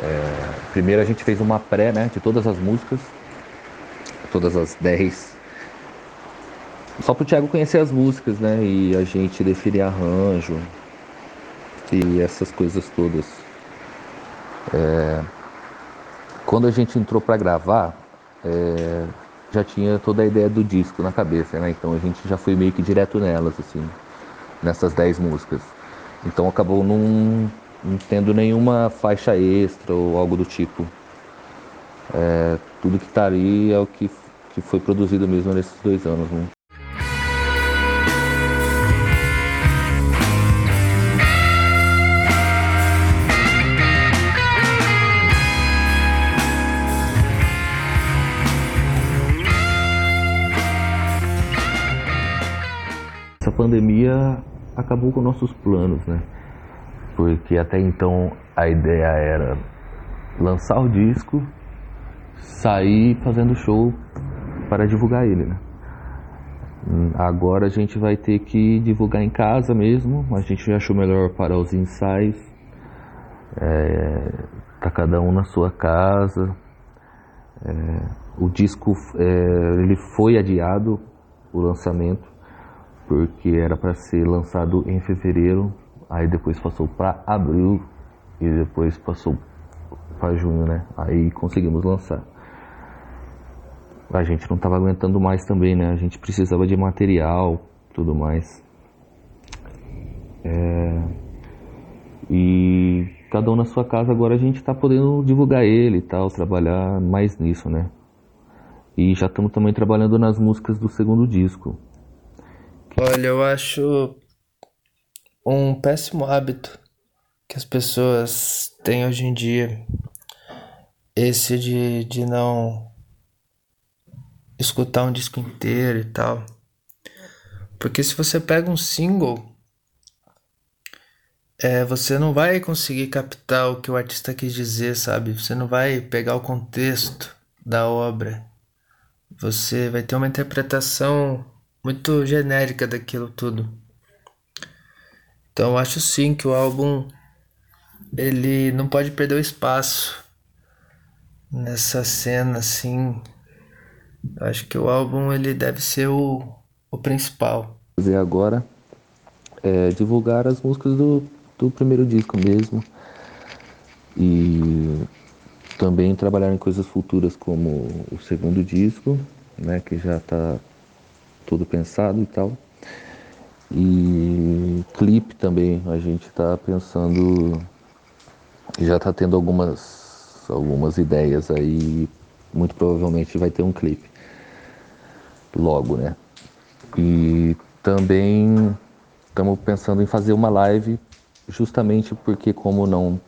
É, 0.00 0.50
primeiro 0.72 1.02
a 1.02 1.04
gente 1.04 1.24
fez 1.24 1.40
uma 1.40 1.58
pré 1.58 1.92
né, 1.92 2.08
de 2.12 2.20
todas 2.20 2.46
as 2.46 2.56
músicas, 2.56 3.00
todas 4.30 4.56
as 4.56 4.76
10. 4.80 5.36
Só 7.02 7.14
para 7.14 7.22
o 7.22 7.26
Thiago 7.26 7.48
conhecer 7.48 7.78
as 7.78 7.90
músicas, 7.90 8.38
né? 8.38 8.58
E 8.62 8.96
a 8.96 9.04
gente 9.04 9.42
definir 9.44 9.82
arranjo 9.82 10.60
e 11.92 12.20
essas 12.20 12.50
coisas 12.50 12.88
todas. 12.94 13.24
É, 14.74 15.37
quando 16.48 16.66
a 16.66 16.70
gente 16.70 16.98
entrou 16.98 17.20
para 17.20 17.36
gravar, 17.36 17.94
é, 18.42 19.04
já 19.52 19.62
tinha 19.62 19.98
toda 19.98 20.22
a 20.22 20.26
ideia 20.26 20.48
do 20.48 20.64
disco 20.64 21.02
na 21.02 21.12
cabeça, 21.12 21.60
né? 21.60 21.68
Então 21.68 21.92
a 21.92 21.98
gente 21.98 22.26
já 22.26 22.38
foi 22.38 22.56
meio 22.56 22.72
que 22.72 22.80
direto 22.80 23.20
nelas, 23.20 23.52
assim, 23.60 23.86
nessas 24.62 24.94
10 24.94 25.18
músicas. 25.18 25.60
Então 26.24 26.48
acabou 26.48 26.82
não, 26.82 27.50
tendo 28.08 28.32
nenhuma 28.32 28.88
faixa 28.88 29.36
extra 29.36 29.92
ou 29.92 30.16
algo 30.16 30.38
do 30.38 30.46
tipo. 30.46 30.86
É, 32.14 32.56
tudo 32.80 32.98
que 32.98 33.04
está 33.04 33.26
ali 33.26 33.70
é 33.70 33.78
o 33.78 33.86
que, 33.86 34.10
que 34.54 34.62
foi 34.62 34.80
produzido 34.80 35.28
mesmo 35.28 35.52
nesses 35.52 35.78
dois 35.82 36.06
anos. 36.06 36.30
Né? 36.30 36.46
Pandemia 53.68 54.42
acabou 54.74 55.12
com 55.12 55.20
nossos 55.20 55.52
planos, 55.52 56.04
né? 56.06 56.22
Porque 57.16 57.58
até 57.58 57.78
então 57.78 58.32
a 58.56 58.66
ideia 58.66 59.06
era 59.06 59.58
lançar 60.40 60.78
o 60.80 60.88
disco, 60.88 61.42
sair 62.36 63.16
fazendo 63.22 63.54
show 63.54 63.92
para 64.70 64.86
divulgar 64.86 65.26
ele, 65.26 65.44
né? 65.44 65.58
Agora 67.16 67.66
a 67.66 67.68
gente 67.68 67.98
vai 67.98 68.16
ter 68.16 68.38
que 68.38 68.80
divulgar 68.80 69.22
em 69.22 69.28
casa 69.28 69.74
mesmo, 69.74 70.24
a 70.34 70.40
gente 70.40 70.72
achou 70.72 70.96
melhor 70.96 71.34
para 71.34 71.58
os 71.58 71.74
ensaios. 71.74 72.38
É, 73.60 74.46
tá 74.80 74.90
cada 74.90 75.20
um 75.20 75.32
na 75.32 75.44
sua 75.44 75.70
casa. 75.70 76.56
É, 77.66 77.72
o 78.38 78.48
disco 78.48 78.92
é, 79.16 79.82
ele 79.82 79.96
foi 80.14 80.38
adiado, 80.38 81.00
o 81.52 81.60
lançamento, 81.60 82.37
porque 83.08 83.48
era 83.48 83.76
para 83.76 83.94
ser 83.94 84.24
lançado 84.28 84.84
em 84.86 85.00
fevereiro, 85.00 85.72
aí 86.10 86.28
depois 86.28 86.60
passou 86.60 86.86
para 86.86 87.22
abril 87.26 87.82
e 88.40 88.48
depois 88.48 88.98
passou 88.98 89.36
para 90.20 90.36
junho, 90.36 90.66
né? 90.66 90.86
Aí 90.96 91.30
conseguimos 91.30 91.82
lançar. 91.82 92.22
A 94.12 94.22
gente 94.22 94.48
não 94.48 94.56
estava 94.56 94.76
aguentando 94.76 95.18
mais 95.18 95.44
também, 95.44 95.74
né? 95.74 95.90
A 95.90 95.96
gente 95.96 96.18
precisava 96.18 96.66
de 96.66 96.76
material, 96.76 97.62
tudo 97.94 98.14
mais. 98.14 98.64
É... 100.44 101.02
E 102.30 103.06
cada 103.30 103.50
um 103.50 103.56
na 103.56 103.64
sua 103.64 103.84
casa 103.84 104.12
agora 104.12 104.34
a 104.34 104.38
gente 104.38 104.56
está 104.56 104.74
podendo 104.74 105.22
divulgar 105.24 105.64
ele 105.64 105.98
e 105.98 106.02
tal, 106.02 106.28
trabalhar 106.28 107.00
mais 107.00 107.38
nisso, 107.38 107.70
né? 107.70 107.90
E 108.96 109.14
já 109.14 109.26
estamos 109.26 109.52
também 109.52 109.72
trabalhando 109.72 110.18
nas 110.18 110.38
músicas 110.38 110.78
do 110.78 110.88
segundo 110.88 111.26
disco. 111.26 111.78
Olha, 113.00 113.28
eu 113.28 113.44
acho 113.44 114.16
um 115.46 115.72
péssimo 115.80 116.24
hábito 116.24 116.76
que 117.46 117.56
as 117.56 117.64
pessoas 117.64 118.72
têm 118.82 119.06
hoje 119.06 119.24
em 119.24 119.32
dia. 119.32 119.86
Esse 121.14 121.56
de, 121.56 122.02
de 122.06 122.26
não 122.26 122.90
escutar 124.58 125.04
um 125.04 125.12
disco 125.12 125.38
inteiro 125.38 126.00
e 126.00 126.06
tal. 126.06 126.44
Porque 127.78 128.02
se 128.02 128.16
você 128.16 128.40
pega 128.40 128.68
um 128.68 128.76
single, 128.76 129.56
é, 131.56 131.84
você 131.84 132.18
não 132.18 132.34
vai 132.34 132.58
conseguir 132.58 133.06
captar 133.06 133.70
o 133.70 133.80
que 133.80 133.92
o 133.92 133.96
artista 133.96 134.34
quis 134.34 134.52
dizer, 134.52 134.96
sabe? 134.96 135.34
Você 135.34 135.54
não 135.54 135.68
vai 135.68 136.00
pegar 136.00 136.34
o 136.34 136.40
contexto 136.40 137.32
da 137.64 137.88
obra. 137.88 138.44
Você 139.30 139.88
vai 139.88 140.02
ter 140.02 140.16
uma 140.16 140.26
interpretação 140.26 141.57
muito 141.84 142.24
genérica 142.26 142.86
daquilo 142.86 143.28
tudo. 143.28 143.68
Então 145.52 145.76
acho 145.76 146.00
sim 146.00 146.34
que 146.34 146.46
o 146.46 146.54
álbum 146.54 147.08
ele 148.16 148.72
não 148.72 148.88
pode 148.88 149.10
perder 149.10 149.34
o 149.34 149.40
espaço 149.40 150.24
nessa 151.50 152.04
cena 152.04 152.58
assim. 152.58 153.20
Acho 154.40 154.66
que 154.66 154.78
o 154.78 154.88
álbum 154.88 155.32
ele 155.32 155.54
deve 155.54 155.80
ser 155.80 156.08
o, 156.08 156.42
o 156.90 156.98
principal. 156.98 157.80
Fazer 157.98 158.16
agora 158.16 158.64
é 159.62 159.88
divulgar 159.90 160.46
as 160.46 160.60
músicas 160.60 160.96
do, 160.96 161.22
do 161.58 161.70
primeiro 161.70 162.06
disco 162.06 162.36
mesmo 162.38 162.82
e 164.16 165.04
também 165.78 166.14
trabalhar 166.14 166.52
em 166.52 166.58
coisas 166.58 166.86
futuras 166.86 167.36
como 167.36 168.04
o 168.12 168.18
segundo 168.20 168.62
disco, 168.62 169.18
né, 169.56 169.80
que 169.80 169.96
já 169.96 170.16
está 170.16 170.58
tudo 171.48 171.64
pensado 171.64 172.22
e 172.22 172.26
tal. 172.26 172.52
E 173.70 174.84
clipe 174.94 175.34
também, 175.34 175.82
a 175.86 175.98
gente 175.98 176.26
está 176.26 176.56
pensando, 176.56 177.60
já 178.78 178.96
está 178.96 179.12
tendo 179.12 179.34
algumas, 179.34 180.44
algumas 180.48 180.98
ideias 180.98 181.50
aí, 181.50 182.08
muito 182.52 182.74
provavelmente 182.74 183.36
vai 183.38 183.50
ter 183.50 183.62
um 183.62 183.72
clipe 183.72 184.08
logo, 185.56 185.96
né? 185.96 186.14
E 186.96 187.56
também 187.82 188.76
estamos 189.26 189.58
pensando 189.58 190.02
em 190.02 190.06
fazer 190.06 190.32
uma 190.32 190.48
live, 190.48 190.98
justamente 191.48 192.14
porque 192.14 192.52
como 192.52 192.86
não 192.86 193.20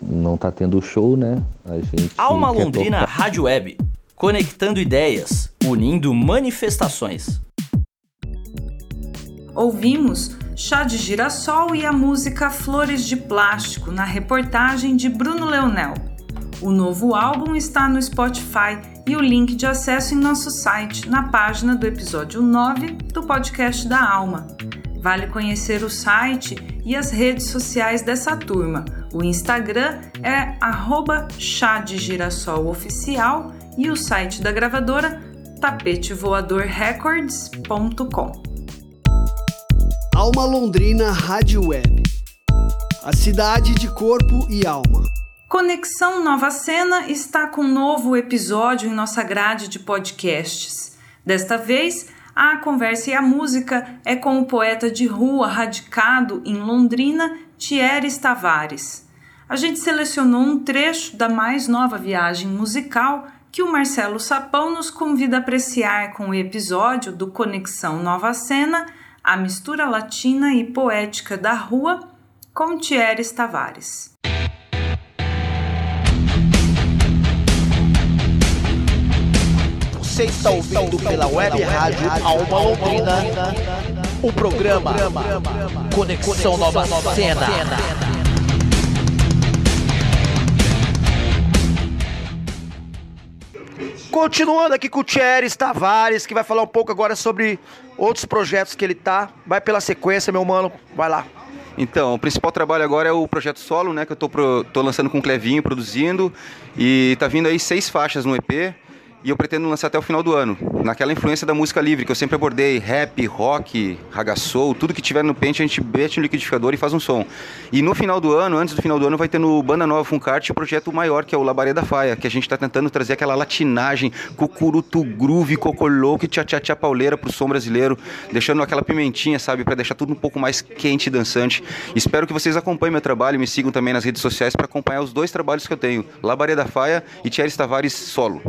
não 0.00 0.36
está 0.36 0.52
tendo 0.52 0.80
show, 0.80 1.16
né? 1.16 1.42
A 1.64 1.74
gente 1.74 2.12
Alma 2.16 2.50
Londrina 2.52 3.00
tocar... 3.00 3.12
Rádio 3.12 3.44
Web, 3.44 3.78
conectando 4.14 4.80
ideias, 4.80 5.52
unindo 5.64 6.14
manifestações 6.14 7.40
ouvimos 9.58 10.36
Chá 10.54 10.84
de 10.84 10.96
Girassol 10.96 11.74
e 11.74 11.84
a 11.84 11.92
música 11.92 12.48
Flores 12.48 13.04
de 13.04 13.16
Plástico 13.16 13.90
na 13.90 14.04
reportagem 14.04 14.94
de 14.96 15.08
Bruno 15.08 15.46
Leonel. 15.46 15.94
O 16.60 16.70
novo 16.70 17.12
álbum 17.14 17.56
está 17.56 17.88
no 17.88 18.00
Spotify 18.00 18.78
e 19.06 19.16
o 19.16 19.20
link 19.20 19.56
de 19.56 19.66
acesso 19.66 20.14
em 20.14 20.18
nosso 20.18 20.50
site, 20.50 21.08
na 21.08 21.24
página 21.28 21.74
do 21.74 21.86
episódio 21.86 22.42
9 22.42 22.92
do 23.12 23.24
podcast 23.24 23.88
da 23.88 24.02
Alma. 24.02 24.46
Vale 25.00 25.28
conhecer 25.28 25.84
o 25.84 25.90
site 25.90 26.56
e 26.84 26.96
as 26.96 27.10
redes 27.10 27.48
sociais 27.48 28.02
dessa 28.02 28.36
turma. 28.36 28.84
O 29.12 29.24
Instagram 29.24 30.00
é 30.22 30.56
chá 31.38 31.80
de 31.80 31.98
girassol 31.98 32.68
oficial 32.68 33.52
e 33.76 33.90
o 33.90 33.96
site 33.96 34.40
da 34.42 34.52
gravadora 34.52 35.20
tapetevoadorrecords.com. 35.60 38.47
Alma 40.18 40.44
Londrina 40.44 41.12
Rádio 41.12 41.68
Web. 41.68 42.02
A 43.04 43.12
cidade 43.12 43.72
de 43.74 43.86
corpo 43.86 44.48
e 44.50 44.66
alma. 44.66 45.04
Conexão 45.48 46.24
Nova 46.24 46.50
Cena 46.50 47.08
está 47.08 47.46
com 47.46 47.60
um 47.60 47.72
novo 47.72 48.16
episódio 48.16 48.90
em 48.90 48.92
nossa 48.92 49.22
grade 49.22 49.68
de 49.68 49.78
podcasts. 49.78 50.98
Desta 51.24 51.56
vez, 51.56 52.08
a 52.34 52.56
conversa 52.56 53.10
e 53.10 53.14
a 53.14 53.22
música 53.22 54.00
é 54.04 54.16
com 54.16 54.40
o 54.40 54.46
poeta 54.46 54.90
de 54.90 55.06
rua 55.06 55.46
radicado 55.46 56.42
em 56.44 56.56
Londrina, 56.56 57.38
Thierry 57.56 58.12
Tavares. 58.18 59.06
A 59.48 59.54
gente 59.54 59.78
selecionou 59.78 60.42
um 60.42 60.58
trecho 60.58 61.16
da 61.16 61.28
mais 61.28 61.68
nova 61.68 61.96
viagem 61.96 62.48
musical 62.48 63.28
que 63.52 63.62
o 63.62 63.70
Marcelo 63.70 64.18
Sapão 64.18 64.74
nos 64.74 64.90
convida 64.90 65.36
a 65.36 65.40
apreciar 65.40 66.12
com 66.14 66.30
o 66.30 66.34
episódio 66.34 67.12
do 67.12 67.28
Conexão 67.28 68.02
Nova 68.02 68.34
Cena 68.34 68.97
a 69.28 69.36
mistura 69.36 69.86
latina 69.86 70.54
e 70.54 70.64
poética 70.64 71.36
da 71.36 71.52
rua 71.52 72.00
com 72.54 72.78
Thierry 72.78 73.22
Tavares. 73.26 74.12
Você 79.98 80.24
está 80.24 80.48
ouvindo 80.48 80.98
pela 80.98 81.26
web 81.26 81.62
rádio 81.62 82.10
Alma 82.24 82.58
Londrina 82.58 83.18
o 84.22 84.32
programa 84.32 84.94
Conexão 85.94 86.56
Nova 86.56 86.86
Cena. 87.14 88.17
Continuando 94.10 94.74
aqui 94.74 94.88
com 94.88 95.00
o 95.00 95.04
Thierry 95.04 95.50
Tavares, 95.54 96.26
que 96.26 96.34
vai 96.34 96.42
falar 96.42 96.62
um 96.62 96.66
pouco 96.66 96.90
agora 96.90 97.14
sobre 97.14 97.58
outros 97.96 98.24
projetos 98.24 98.74
que 98.74 98.84
ele 98.84 98.94
tá. 98.94 99.28
Vai 99.46 99.60
pela 99.60 99.80
sequência, 99.80 100.32
meu 100.32 100.44
mano, 100.44 100.72
vai 100.96 101.08
lá. 101.08 101.26
Então, 101.76 102.14
o 102.14 102.18
principal 102.18 102.50
trabalho 102.50 102.82
agora 102.82 103.08
é 103.08 103.12
o 103.12 103.28
projeto 103.28 103.60
solo, 103.60 103.92
né, 103.92 104.04
que 104.04 104.10
eu 104.10 104.16
tô, 104.16 104.28
pro, 104.28 104.64
tô 104.72 104.82
lançando 104.82 105.08
com 105.08 105.18
o 105.18 105.22
Clevinho, 105.22 105.62
produzindo, 105.62 106.32
e 106.76 107.16
tá 107.20 107.28
vindo 107.28 107.46
aí 107.46 107.58
seis 107.58 107.88
faixas 107.88 108.24
no 108.24 108.34
EP. 108.34 108.74
E 109.24 109.30
eu 109.30 109.36
pretendo 109.36 109.68
lançar 109.68 109.88
até 109.88 109.98
o 109.98 110.02
final 110.02 110.22
do 110.22 110.34
ano. 110.34 110.56
Naquela 110.84 111.12
influência 111.12 111.46
da 111.46 111.52
música 111.52 111.80
livre, 111.80 112.04
que 112.04 112.10
eu 112.10 112.14
sempre 112.14 112.36
abordei, 112.36 112.78
rap, 112.78 113.24
rock, 113.26 113.98
ragaçou, 114.10 114.74
tudo 114.74 114.94
que 114.94 115.02
tiver 115.02 115.24
no 115.24 115.34
pente 115.34 115.60
a 115.60 115.66
gente 115.66 115.82
mete 115.82 116.18
no 116.18 116.22
liquidificador 116.22 116.72
e 116.72 116.76
faz 116.76 116.92
um 116.92 117.00
som. 117.00 117.26
E 117.72 117.82
no 117.82 117.94
final 117.94 118.20
do 118.20 118.34
ano, 118.34 118.56
antes 118.56 118.74
do 118.74 118.82
final 118.82 118.98
do 118.98 119.06
ano, 119.06 119.16
vai 119.16 119.28
ter 119.28 119.38
no 119.38 119.62
Banda 119.62 119.86
Nova 119.86 120.04
Funkart 120.04 120.48
o 120.50 120.54
projeto 120.54 120.92
maior, 120.92 121.24
que 121.24 121.34
é 121.34 121.38
o 121.38 121.42
Labaré 121.42 121.74
da 121.74 121.82
Faia, 121.82 122.14
que 122.16 122.26
a 122.26 122.30
gente 122.30 122.44
está 122.44 122.56
tentando 122.56 122.88
trazer 122.90 123.14
aquela 123.14 123.34
latinagem, 123.34 124.12
cucuruto 124.36 125.02
groove, 125.02 125.56
cocolou, 125.56 126.18
que 126.18 126.28
tchá 126.28 126.44
tchá 126.44 126.60
tchá 126.60 126.76
pauleira 126.76 127.18
pro 127.18 127.32
som 127.32 127.48
brasileiro, 127.48 127.98
deixando 128.32 128.62
aquela 128.62 128.82
pimentinha, 128.82 129.38
sabe, 129.38 129.64
para 129.64 129.74
deixar 129.74 129.94
tudo 129.94 130.12
um 130.12 130.16
pouco 130.16 130.38
mais 130.38 130.60
quente 130.60 131.08
e 131.08 131.10
dançante. 131.10 131.62
Espero 131.94 132.26
que 132.26 132.32
vocês 132.32 132.56
acompanhem 132.56 132.92
meu 132.92 133.00
trabalho 133.00 133.34
e 133.34 133.38
me 133.38 133.46
sigam 133.46 133.72
também 133.72 133.92
nas 133.92 134.04
redes 134.04 134.22
sociais 134.22 134.54
para 134.54 134.66
acompanhar 134.66 135.02
os 135.02 135.12
dois 135.12 135.30
trabalhos 135.30 135.66
que 135.66 135.72
eu 135.72 135.76
tenho, 135.76 136.04
Labaré 136.22 136.54
da 136.54 136.66
Faia 136.66 137.02
e 137.24 137.30
Thierry 137.30 137.50
Tavares 137.52 137.92
solo. 137.92 138.40